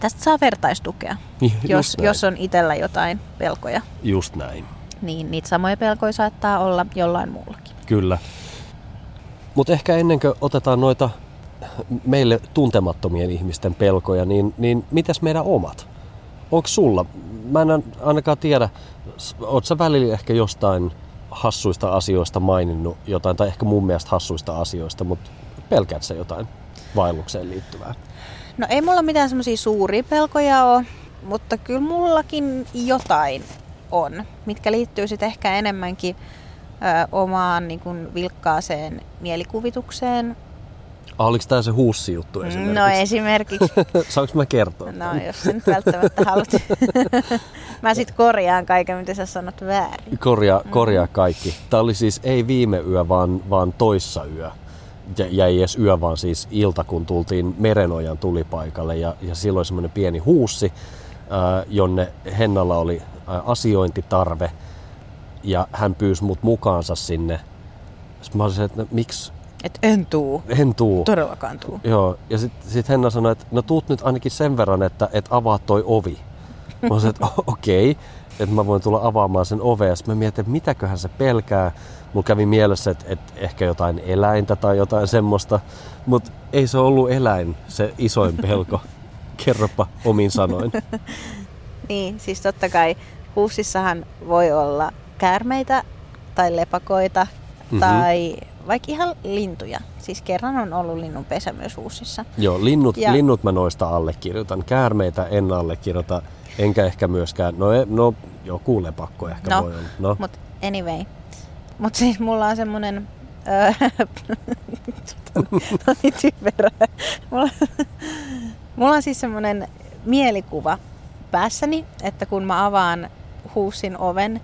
tästä 0.00 0.24
saa 0.24 0.38
vertaistukea, 0.40 1.16
jos, 1.64 1.96
jos 2.02 2.24
on 2.24 2.36
itsellä 2.36 2.74
jotain 2.74 3.20
pelkoja. 3.38 3.80
Just 4.02 4.36
näin. 4.36 4.64
Niin 5.02 5.30
niitä 5.30 5.48
samoja 5.48 5.76
pelkoja 5.76 6.12
saattaa 6.12 6.58
olla 6.58 6.86
jollain 6.94 7.28
muullakin. 7.28 7.76
Kyllä. 7.86 8.18
Mutta 9.54 9.72
ehkä 9.72 9.96
ennen 9.96 10.20
kuin 10.20 10.34
otetaan 10.40 10.80
noita 10.80 11.10
meille 12.06 12.40
tuntemattomien 12.54 13.30
ihmisten 13.30 13.74
pelkoja, 13.74 14.24
niin, 14.24 14.54
niin 14.58 14.84
mitäs 14.90 15.22
meidän 15.22 15.44
omat? 15.44 15.88
Onko 16.50 16.68
sulla? 16.68 17.04
Mä 17.44 17.62
en 17.62 17.84
ainakaan 18.02 18.38
tiedä, 18.38 18.68
oot 19.40 19.64
sä 19.64 19.78
välillä 19.78 20.14
ehkä 20.14 20.32
jostain 20.32 20.92
hassuista 21.30 21.96
asioista 21.96 22.40
maininnut 22.40 22.96
jotain, 23.06 23.36
tai 23.36 23.48
ehkä 23.48 23.64
mun 23.64 23.86
mielestä 23.86 24.10
hassuista 24.10 24.60
asioista, 24.60 25.04
mutta 25.04 25.30
pelkäät 25.68 26.02
sä 26.02 26.14
jotain 26.14 26.48
vaellukseen 26.96 27.50
liittyvää? 27.50 27.94
No 28.58 28.66
ei 28.70 28.80
mulla 28.80 29.02
mitään 29.02 29.28
semmoisia 29.28 29.56
suuria 29.56 30.04
pelkoja 30.04 30.64
ole, 30.64 30.84
mutta 31.22 31.56
kyllä 31.56 31.80
mullakin 31.80 32.66
jotain 32.74 33.44
on, 33.90 34.24
mitkä 34.46 34.72
liittyy 34.72 35.08
sitten 35.08 35.26
ehkä 35.26 35.54
enemmänkin 35.54 36.16
ö, 36.16 37.08
omaan 37.12 37.68
niin 37.68 37.80
kuin 37.80 38.14
vilkkaaseen 38.14 39.00
mielikuvitukseen. 39.20 40.36
Ah, 41.18 41.26
oliko 41.26 41.44
tämä 41.48 41.62
se 41.62 41.70
huussi-juttu 41.70 42.42
esimerkiksi? 42.42 42.74
No 42.74 42.88
esimerkiksi. 42.88 43.68
Saanko 44.08 44.32
mä 44.34 44.46
kertoa? 44.46 44.92
No 44.92 45.06
jos 45.26 45.42
sen 45.42 45.62
välttämättä 45.66 46.22
haluat. 46.26 46.48
mä 47.82 47.94
sitten 47.94 48.16
korjaan 48.16 48.66
kaiken, 48.66 48.96
mitä 48.96 49.14
sä 49.14 49.26
sanot 49.26 49.66
väärin. 49.66 50.18
Korjaa, 50.18 50.62
korjaa 50.70 51.06
kaikki. 51.06 51.54
Tämä 51.70 51.80
oli 51.80 51.94
siis 51.94 52.20
ei 52.24 52.46
viime 52.46 52.78
yö, 52.78 53.08
vaan, 53.08 53.50
vaan 53.50 53.72
toissa 53.72 54.24
yö 54.24 54.50
jäi 55.30 55.58
edes 55.58 55.78
yö, 55.78 56.00
vaan 56.00 56.16
siis 56.16 56.48
ilta, 56.50 56.84
kun 56.84 57.06
tultiin 57.06 57.54
Merenojan 57.58 58.18
tulipaikalle 58.18 58.96
ja, 58.96 59.14
ja 59.22 59.34
silloin 59.34 59.66
semmoinen 59.66 59.90
pieni 59.90 60.18
huussi, 60.18 60.72
ää, 61.30 61.64
jonne 61.68 62.12
Hennalla 62.38 62.78
oli 62.78 63.02
ää, 63.26 63.42
asiointitarve 63.46 64.50
ja 65.42 65.68
hän 65.72 65.94
pyysi 65.94 66.24
mut 66.24 66.42
mukaansa 66.42 66.94
sinne. 66.94 67.40
Sitten 68.22 68.38
mä 68.38 68.44
olisin, 68.44 68.64
että 68.64 68.82
no, 68.82 68.88
miksi? 68.90 69.32
Et 69.64 69.78
en 69.82 70.06
tuu. 70.06 70.42
En 70.48 70.74
tuu. 70.74 71.04
Todellakaan 71.04 71.58
tuu. 71.58 71.80
Joo, 71.84 72.18
ja 72.30 72.38
sitten 72.38 72.70
sit 72.70 72.88
Henna 72.88 73.10
sanoi, 73.10 73.32
että 73.32 73.46
no 73.50 73.62
tuut 73.62 73.88
nyt 73.88 74.00
ainakin 74.02 74.30
sen 74.30 74.56
verran, 74.56 74.82
että 74.82 75.08
et 75.12 75.28
avaa 75.30 75.58
toi 75.58 75.82
ovi. 75.86 76.18
Mä 76.82 76.88
olisin, 76.90 77.10
että 77.10 77.26
okei, 77.46 77.90
okay, 77.90 78.02
että 78.40 78.54
mä 78.54 78.66
voin 78.66 78.82
tulla 78.82 79.00
avaamaan 79.02 79.46
sen 79.46 79.62
ovea. 79.62 79.96
Sitten 79.96 80.14
mä 80.14 80.18
mietin, 80.18 80.42
että 80.42 80.52
mitäköhän 80.52 80.98
se 80.98 81.08
pelkää 81.08 81.72
mulla 82.12 82.26
kävi 82.26 82.46
mielessä, 82.46 82.90
että, 82.90 83.04
että 83.08 83.32
ehkä 83.36 83.64
jotain 83.64 83.98
eläintä 84.06 84.56
tai 84.56 84.76
jotain 84.76 85.08
semmoista, 85.08 85.60
mutta 86.06 86.30
ei 86.52 86.66
se 86.66 86.78
ollut 86.78 87.10
eläin 87.10 87.56
se 87.68 87.94
isoin 87.98 88.36
pelko. 88.46 88.80
Kerropa 89.44 89.86
omin 90.04 90.30
sanoin. 90.30 90.72
niin, 91.88 92.20
siis 92.20 92.40
totta 92.40 92.68
kai 92.68 92.96
huussissahan 93.36 94.06
voi 94.28 94.52
olla 94.52 94.92
käärmeitä 95.18 95.82
tai 96.34 96.56
lepakoita 96.56 97.24
mm-hmm. 97.24 97.80
tai 97.80 98.36
vaikka 98.66 98.92
ihan 98.92 99.16
lintuja. 99.24 99.80
Siis 99.98 100.22
kerran 100.22 100.56
on 100.56 100.72
ollut 100.72 100.98
linnun 100.98 101.24
pesä 101.24 101.52
myös 101.52 101.76
huussissa. 101.76 102.24
Joo, 102.38 102.64
linnut, 102.64 102.96
ja... 102.96 103.12
linnut 103.12 103.42
mä 103.42 103.52
noista 103.52 103.88
allekirjoitan. 103.88 104.64
Käärmeitä 104.64 105.26
en 105.26 105.52
allekirjoita, 105.52 106.22
enkä 106.58 106.84
ehkä 106.84 107.08
myöskään, 107.08 107.54
no, 107.58 107.72
e, 107.72 107.86
no 107.90 108.14
joku 108.44 108.82
lepakko 108.82 109.28
ehkä 109.28 109.54
no, 109.54 109.62
voi 109.62 109.72
olla. 109.72 109.88
No, 109.98 110.16
mutta 110.18 110.38
anyway, 110.62 111.04
mutta 111.78 111.98
siis 111.98 112.20
mulla 112.20 112.46
on 112.46 112.56
semmonen... 112.56 113.08
niin 116.02 116.14
typerä. 116.20 116.70
Mulla, 117.30 117.48
mulla 118.76 118.92
on 118.92 119.02
siis 119.02 119.20
semmonen 119.20 119.68
mielikuva 120.04 120.78
päässäni, 121.30 121.84
että 122.02 122.26
kun 122.26 122.44
mä 122.44 122.66
avaan 122.66 123.10
huusin 123.54 123.98
oven, 123.98 124.40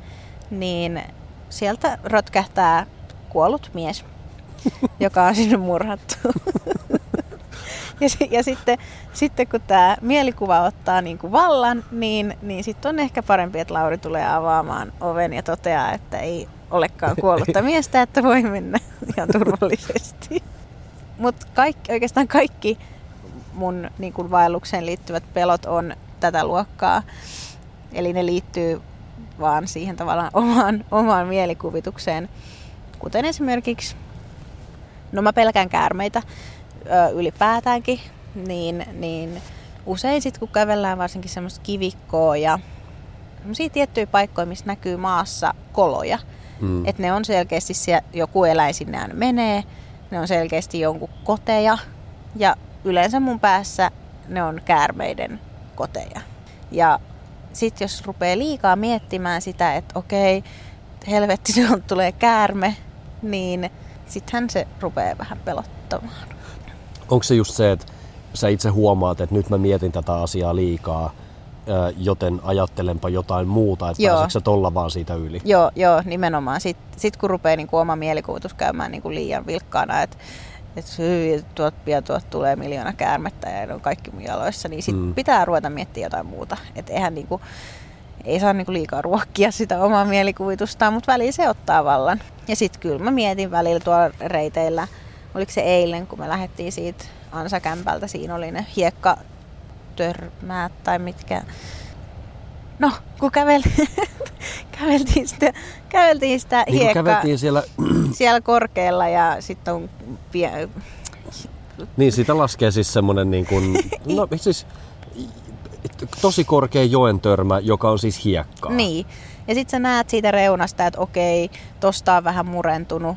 niin 0.50 1.02
sieltä 1.50 1.98
rotkähtää 2.04 2.86
kuollut 3.28 3.70
mies, 3.74 4.04
joka 5.00 5.22
on 5.22 5.34
sinne 5.34 5.56
murhattu. 5.56 6.16
ja, 8.00 8.08
ja 8.30 8.42
sitten, 8.42 8.78
sitten 9.12 9.48
kun 9.48 9.60
tämä 9.66 9.96
mielikuva 10.00 10.60
ottaa 10.60 11.00
niin 11.00 11.18
kuin 11.18 11.32
vallan, 11.32 11.84
niin, 11.90 12.38
niin 12.42 12.64
sitten 12.64 12.88
on 12.88 12.98
ehkä 12.98 13.22
parempi, 13.22 13.60
että 13.60 13.74
Lauri 13.74 13.98
tulee 13.98 14.34
avaamaan 14.34 14.92
oven 15.00 15.32
ja 15.32 15.42
toteaa, 15.42 15.92
että 15.92 16.18
ei 16.18 16.48
olekaan 16.74 17.16
kuollutta 17.20 17.62
miestä, 17.72 18.02
että 18.02 18.22
voi 18.22 18.42
mennä 18.42 18.78
ihan 19.16 19.28
turvallisesti. 19.32 20.42
Mutta 21.18 21.46
kaikki, 21.54 21.92
oikeastaan 21.92 22.28
kaikki 22.28 22.78
mun 23.52 23.90
niin 23.98 24.12
kuin 24.12 24.30
vaellukseen 24.30 24.86
liittyvät 24.86 25.24
pelot 25.34 25.64
on 25.64 25.96
tätä 26.20 26.44
luokkaa. 26.44 27.02
Eli 27.92 28.12
ne 28.12 28.26
liittyy 28.26 28.80
vaan 29.40 29.68
siihen 29.68 29.96
tavallaan 29.96 30.30
omaan, 30.32 30.84
omaan 30.90 31.26
mielikuvitukseen. 31.26 32.28
Kuten 32.98 33.24
esimerkiksi, 33.24 33.96
no 35.12 35.22
mä 35.22 35.32
pelkään 35.32 35.68
käärmeitä 35.68 36.22
ö, 36.86 37.10
ylipäätäänkin, 37.10 38.00
niin, 38.34 38.86
niin 38.92 39.42
usein 39.86 40.22
sitten 40.22 40.40
kun 40.40 40.48
kävellään 40.48 40.98
varsinkin 40.98 41.30
semmoista 41.30 41.60
kivikkoa 41.62 42.36
ja 42.36 42.58
tiettyjä 43.72 44.06
paikkoja, 44.06 44.46
missä 44.46 44.66
näkyy 44.66 44.96
maassa 44.96 45.54
koloja, 45.72 46.18
Mm. 46.60 46.86
Että 46.86 47.02
ne 47.02 47.12
on 47.12 47.24
selkeästi, 47.24 47.74
siellä, 47.74 48.02
joku 48.12 48.44
eläin 48.44 48.74
sinne 48.74 49.08
menee, 49.12 49.64
ne 50.10 50.20
on 50.20 50.28
selkeästi 50.28 50.80
jonkun 50.80 51.08
koteja 51.24 51.78
ja 52.36 52.56
yleensä 52.84 53.20
mun 53.20 53.40
päässä 53.40 53.90
ne 54.28 54.42
on 54.42 54.60
käärmeiden 54.64 55.40
koteja. 55.74 56.20
Ja 56.70 57.00
sitten 57.52 57.84
jos 57.84 58.06
rupeaa 58.06 58.38
liikaa 58.38 58.76
miettimään 58.76 59.42
sitä, 59.42 59.76
että 59.76 59.98
okei, 59.98 60.44
helvetti, 61.10 61.52
se 61.52 61.70
on, 61.70 61.82
tulee 61.82 62.12
käärme, 62.12 62.76
niin 63.22 63.70
sittenhän 64.06 64.50
se 64.50 64.66
rupeaa 64.80 65.18
vähän 65.18 65.38
pelottamaan. 65.38 66.28
Onko 67.08 67.22
se 67.22 67.34
just 67.34 67.54
se, 67.54 67.72
että 67.72 67.86
sä 68.34 68.48
itse 68.48 68.68
huomaat, 68.68 69.20
että 69.20 69.34
nyt 69.34 69.50
mä 69.50 69.58
mietin 69.58 69.92
tätä 69.92 70.14
asiaa 70.14 70.56
liikaa, 70.56 71.12
joten 71.96 72.40
ajattelenpa 72.44 73.08
jotain 73.08 73.48
muuta, 73.48 73.90
että 73.90 74.02
Joo. 74.02 74.18
pääseekö 74.20 74.44
tolla 74.44 74.74
vaan 74.74 74.90
siitä 74.90 75.14
yli? 75.14 75.40
Joo, 75.44 75.70
joo 75.76 76.02
nimenomaan. 76.04 76.60
Sitten 76.60 77.00
sit 77.00 77.16
kun 77.16 77.30
rupeaa 77.30 77.56
niin 77.56 77.66
kuin 77.68 77.80
oma 77.80 77.96
mielikuvitus 77.96 78.54
käymään 78.54 78.90
niin 78.90 79.02
kuin 79.02 79.14
liian 79.14 79.46
vilkkaana, 79.46 80.02
että 80.02 80.16
et 80.76 80.98
hyi, 80.98 81.44
tuot 81.54 81.74
pian 81.84 82.04
tuot 82.04 82.30
tulee 82.30 82.56
miljoona 82.56 82.92
käärmettä 82.92 83.48
ja 83.50 83.66
ne 83.66 83.74
on 83.74 83.80
kaikki 83.80 84.10
mun 84.10 84.22
jaloissa, 84.24 84.68
niin 84.68 84.82
sit 84.82 84.96
Mm. 84.96 85.14
pitää 85.14 85.44
ruveta 85.44 85.70
miettimään 85.70 86.06
jotain 86.06 86.26
muuta. 86.26 86.56
Että 86.76 86.92
eihän 86.92 87.14
niinku, 87.14 87.40
ei 88.24 88.40
saa 88.40 88.52
niinku 88.52 88.72
liikaa 88.72 89.02
ruokkia 89.02 89.50
sitä 89.52 89.80
omaa 89.80 90.04
mielikuvitustaan, 90.04 90.92
mutta 90.92 91.12
välillä 91.12 91.32
se 91.32 91.48
ottaa 91.48 91.84
vallan. 91.84 92.20
Ja 92.48 92.56
sitten 92.56 92.80
kyllä 92.80 92.98
mä 92.98 93.10
mietin 93.10 93.50
välillä 93.50 93.80
tuolla 93.80 94.10
reiteillä, 94.20 94.88
oliko 95.34 95.52
se 95.52 95.60
eilen, 95.60 96.06
kun 96.06 96.18
me 96.20 96.28
lähdettiin 96.28 96.72
siitä 96.72 97.04
Ansakämpältä, 97.32 98.06
siinä 98.06 98.34
oli 98.34 98.50
ne 98.50 98.66
hiekka 98.76 99.16
törmäät 99.96 100.72
tai 100.84 100.98
mitkä. 100.98 101.42
No, 102.78 102.92
kun 103.18 103.30
kävel... 103.30 103.62
käveltiin 104.78 105.28
sitä, 105.28 105.52
käveltiin 105.88 106.40
sitä 106.40 106.64
Niin 106.66 106.78
hiekkaa 106.78 107.02
käveltiin 107.02 107.38
siellä, 107.38 107.62
siellä 108.12 108.40
korkealla 108.40 109.08
ja 109.08 109.36
sitten 109.40 109.74
on 109.74 109.90
pie- 110.32 110.68
niin 111.96 112.12
siitä 112.12 112.38
laskee 112.38 112.70
siis 112.70 112.92
semmonen 112.92 113.30
niin 113.30 113.46
kuin, 113.46 113.74
no 114.16 114.28
siis 114.36 114.66
tosi 116.20 116.44
korkea 116.44 116.84
joen 116.84 117.20
törmä, 117.20 117.58
joka 117.58 117.90
on 117.90 117.98
siis 117.98 118.24
hiekkaa. 118.24 118.72
Niin. 118.72 119.06
Ja 119.48 119.54
sitten 119.54 119.70
sä 119.70 119.78
näet 119.78 120.10
siitä 120.10 120.30
reunasta, 120.30 120.86
että 120.86 121.00
okei, 121.00 121.50
tosta 121.80 122.16
on 122.16 122.24
vähän 122.24 122.46
murentunut. 122.46 123.16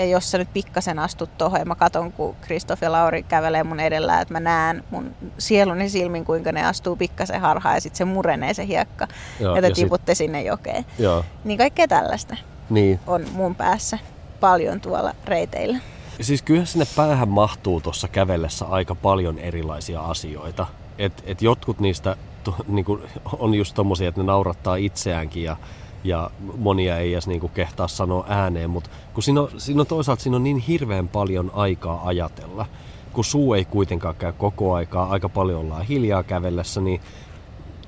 Ja 0.00 0.06
jos 0.06 0.30
sä 0.30 0.38
nyt 0.38 0.52
pikkasen 0.52 0.98
astut 0.98 1.38
tuohon 1.38 1.60
ja 1.60 1.64
mä 1.64 1.74
katon, 1.74 2.12
kun 2.12 2.36
Kristoff 2.40 2.82
ja 2.82 2.92
Lauri 2.92 3.22
kävelee 3.22 3.64
mun 3.64 3.80
edellä, 3.80 4.20
että 4.20 4.34
mä 4.34 4.40
näen 4.40 4.84
mun 4.90 5.14
sieluni 5.38 5.88
silmin, 5.88 6.24
kuinka 6.24 6.52
ne 6.52 6.66
astuu 6.66 6.96
pikkasen 6.96 7.40
harhaan 7.40 7.74
ja 7.74 7.80
sitten 7.80 7.98
se 7.98 8.04
murenee 8.04 8.54
se 8.54 8.66
hiekka. 8.66 9.08
Joo, 9.40 9.56
ja 9.56 9.62
te 9.62 9.68
ja 9.68 9.74
sit- 9.74 9.84
tiputte 9.84 10.14
sinne 10.14 10.42
jokeen. 10.42 10.84
Joo, 10.98 11.24
Niin 11.44 11.58
kaikkea 11.58 11.88
tällaista 11.88 12.36
niin. 12.70 13.00
on 13.06 13.24
mun 13.32 13.54
päässä 13.54 13.98
paljon 14.40 14.80
tuolla 14.80 15.14
reiteillä. 15.24 15.78
Siis 16.20 16.42
kyllä 16.42 16.64
sinne 16.64 16.86
päähän 16.96 17.28
mahtuu 17.28 17.80
tuossa 17.80 18.08
kävellessä 18.08 18.64
aika 18.64 18.94
paljon 18.94 19.38
erilaisia 19.38 20.00
asioita. 20.00 20.66
Et, 20.98 21.22
et 21.26 21.42
jotkut 21.42 21.80
niistä 21.80 22.16
to, 22.44 22.54
niinku, 22.68 23.00
on 23.38 23.54
just 23.54 23.74
tommosia, 23.74 24.08
että 24.08 24.20
ne 24.20 24.26
naurattaa 24.26 24.76
itseäänkin 24.76 25.42
ja, 25.42 25.56
ja 26.04 26.30
monia 26.58 26.98
ei 26.98 27.12
edes 27.12 27.26
niinku 27.26 27.48
kehtaa 27.48 27.88
sanoa 27.88 28.24
ääneen, 28.28 28.70
mutta 28.70 28.90
kun 29.14 29.22
siinä 29.22 29.40
on, 29.40 29.48
siinä 29.58 29.80
on 29.80 29.86
toisaalta 29.86 30.22
siinä 30.22 30.36
on 30.36 30.44
niin 30.44 30.58
hirveän 30.58 31.08
paljon 31.08 31.50
aikaa 31.54 32.06
ajatella, 32.06 32.66
kun 33.12 33.24
suu 33.24 33.54
ei 33.54 33.64
kuitenkaan 33.64 34.14
käy 34.14 34.32
koko 34.32 34.74
aikaa, 34.74 35.10
aika 35.10 35.28
paljon 35.28 35.60
ollaan 35.60 35.86
hiljaa 35.86 36.22
kävellessä, 36.22 36.80
niin 36.80 37.00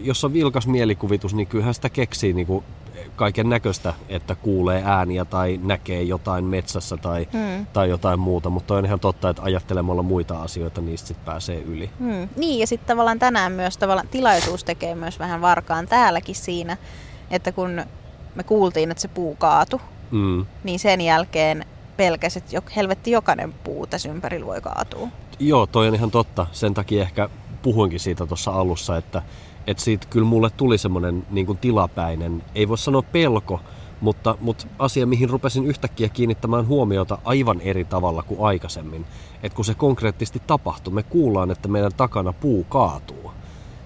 jos 0.01 0.25
on 0.25 0.33
vilkas 0.33 0.67
mielikuvitus, 0.67 1.35
niin 1.35 1.47
kyllähän 1.47 1.75
sitä 1.75 1.89
keksii 1.89 2.33
niinku 2.33 2.65
kaiken 3.17 3.49
näköistä, 3.49 3.95
että 4.09 4.35
kuulee 4.35 4.83
ääniä 4.87 5.25
tai 5.25 5.61
näkee 5.63 6.03
jotain 6.03 6.45
metsässä 6.45 6.97
tai, 6.97 7.29
Hmm. 7.33 7.67
tai 7.73 7.89
jotain 7.89 8.21
muuta, 8.21 8.51
mutta 8.51 8.75
on 8.75 8.85
ihan 8.85 9.01
totta, 9.01 9.29
että 9.31 9.43
ajattelemalla 9.43 10.03
muita 10.03 10.43
asioita 10.43 10.81
niistä 10.81 11.09
sit 11.09 11.25
pääsee 11.25 11.61
yli. 11.61 11.91
Hmm. 11.99 12.29
Niin, 12.37 12.61
ja 12.61 12.67
sitten 12.67 12.87
tavallaan 12.87 13.19
tänään 13.19 13.53
myös 13.53 13.77
tavallaan 13.79 14.09
tilaisuus 14.09 14.65
tekee 14.65 14.95
myös 14.95 15.19
vähän 15.19 15.41
varkaan 15.41 15.87
täälläkin 15.87 16.35
siinä, 16.35 16.77
että 17.31 17.53
kun 17.53 17.85
me 18.35 18.43
kuultiin, 18.43 18.91
että 18.91 19.01
se 19.03 19.09
puu 19.09 19.35
kaatu, 19.35 19.81
Mm. 20.11 20.47
niin 20.65 20.79
sen 20.79 21.01
jälkeen 21.01 21.65
pelkäs, 21.97 22.37
että 22.37 22.57
jok, 22.57 22.65
helvetti 22.77 23.11
jokainen 23.11 23.53
puu 23.53 23.87
tässä 23.87 24.09
ympärillä 24.09 24.47
voi 24.47 24.61
kaatua. 24.61 25.09
Joo, 25.39 25.67
toi 25.67 25.89
on 25.89 25.95
ihan 25.95 26.11
totta. 26.11 26.47
Sen 26.53 26.75
takia 26.75 27.03
ehkä 27.03 27.29
puhuinkin 27.63 28.01
siitä 28.01 28.27
tuossa 28.27 28.51
alussa, 28.51 28.97
että, 28.97 29.23
että 29.67 29.83
siitä 29.83 30.07
kyllä 30.11 30.27
mulle 30.27 30.51
tuli 30.51 30.79
semmoinen 30.79 31.27
niin 31.31 31.59
tilapäinen, 31.59 32.45
ei 32.55 32.69
voi 32.69 32.79
sanoa 32.79 33.03
pelko, 33.03 33.61
mutta, 34.01 34.37
mutta 34.41 34.67
asia, 34.79 35.07
mihin 35.07 35.31
rupesin 35.31 35.67
yhtäkkiä 35.67 36.09
kiinnittämään 36.09 36.67
huomiota 36.67 37.19
aivan 37.25 37.61
eri 37.61 37.85
tavalla 37.85 38.23
kuin 38.23 38.41
aikaisemmin. 38.41 39.05
Että 39.43 39.57
kun 39.57 39.65
se 39.65 39.75
konkreettisesti 39.75 40.43
tapahtui, 40.47 40.95
me 40.95 41.03
kuullaan, 41.03 41.51
että 41.51 41.69
meidän 41.69 41.93
takana 41.97 42.33
puu 42.33 42.65
kaatuu, 42.65 43.33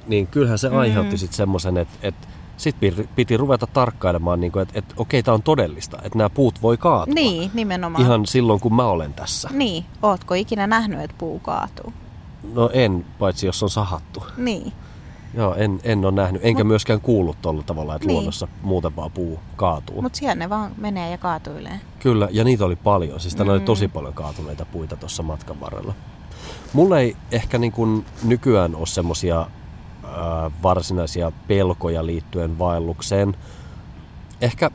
niin 0.06 0.26
kyllähän 0.26 0.58
se 0.58 0.68
aiheutti 0.68 1.14
Mm. 1.16 1.18
sitten 1.18 1.36
semmoisen, 1.36 1.76
että, 1.76 1.98
että 2.02 2.28
sitten 2.56 3.08
piti, 3.16 3.36
ruveta 3.36 3.66
tarkkailemaan, 3.66 4.40
niin 4.40 4.58
että, 4.62 4.78
että 4.78 4.94
okei, 4.98 5.22
tämä 5.22 5.34
on 5.34 5.42
todellista, 5.42 5.98
että 6.02 6.18
nämä 6.18 6.30
puut 6.30 6.62
voi 6.62 6.76
kaatua. 6.76 7.14
Niin, 7.14 7.50
nimenomaan. 7.54 8.04
Ihan 8.04 8.26
silloin, 8.26 8.60
kun 8.60 8.74
mä 8.74 8.86
olen 8.86 9.14
tässä. 9.14 9.48
Niin, 9.52 9.84
ootko 10.02 10.34
ikinä 10.34 10.66
nähnyt, 10.66 11.00
että 11.00 11.16
puu 11.18 11.38
kaatuu? 11.38 11.92
No 12.54 12.70
en, 12.72 13.06
paitsi 13.18 13.46
jos 13.46 13.62
on 13.62 13.70
sahattu. 13.70 14.26
Niin. 14.36 14.72
Joo, 15.34 15.54
en, 15.54 15.80
en 15.82 16.04
ole 16.04 16.12
nähnyt, 16.12 16.44
enkä 16.44 16.62
Mut- 16.62 16.66
myöskään 16.66 17.00
kuullut 17.00 17.36
tuolla 17.42 17.62
tavalla, 17.62 17.94
että 17.94 18.06
Niin. 18.06 18.14
luonnossa 18.14 18.48
muuten 18.62 18.96
vaan 18.96 19.10
puu 19.10 19.40
kaatuu. 19.56 20.02
Mutta 20.02 20.18
siellä 20.18 20.34
ne 20.34 20.50
vaan 20.50 20.72
menee 20.76 21.10
ja 21.10 21.18
kaatuilee. 21.18 21.80
Kyllä, 21.98 22.28
ja 22.30 22.44
niitä 22.44 22.64
oli 22.64 22.76
paljon. 22.76 23.20
Siis 23.20 23.38
mm. 23.38 23.48
oli 23.48 23.60
tosi 23.60 23.88
paljon 23.88 24.14
kaatuneita 24.14 24.64
puita 24.64 24.96
tuossa 24.96 25.22
matkan 25.22 25.60
varrella. 25.60 25.94
Mulla 26.72 27.00
ei 27.00 27.16
ehkä 27.32 27.58
niin 27.58 27.72
kuin 27.72 28.04
nykyään 28.24 28.74
ole 28.74 28.86
semmosia 28.86 29.46
varsinaisia 30.62 31.32
pelkoja 31.48 32.06
liittyen 32.06 32.58
vaellukseen. 32.58 33.36
Ehkä, 34.40 34.70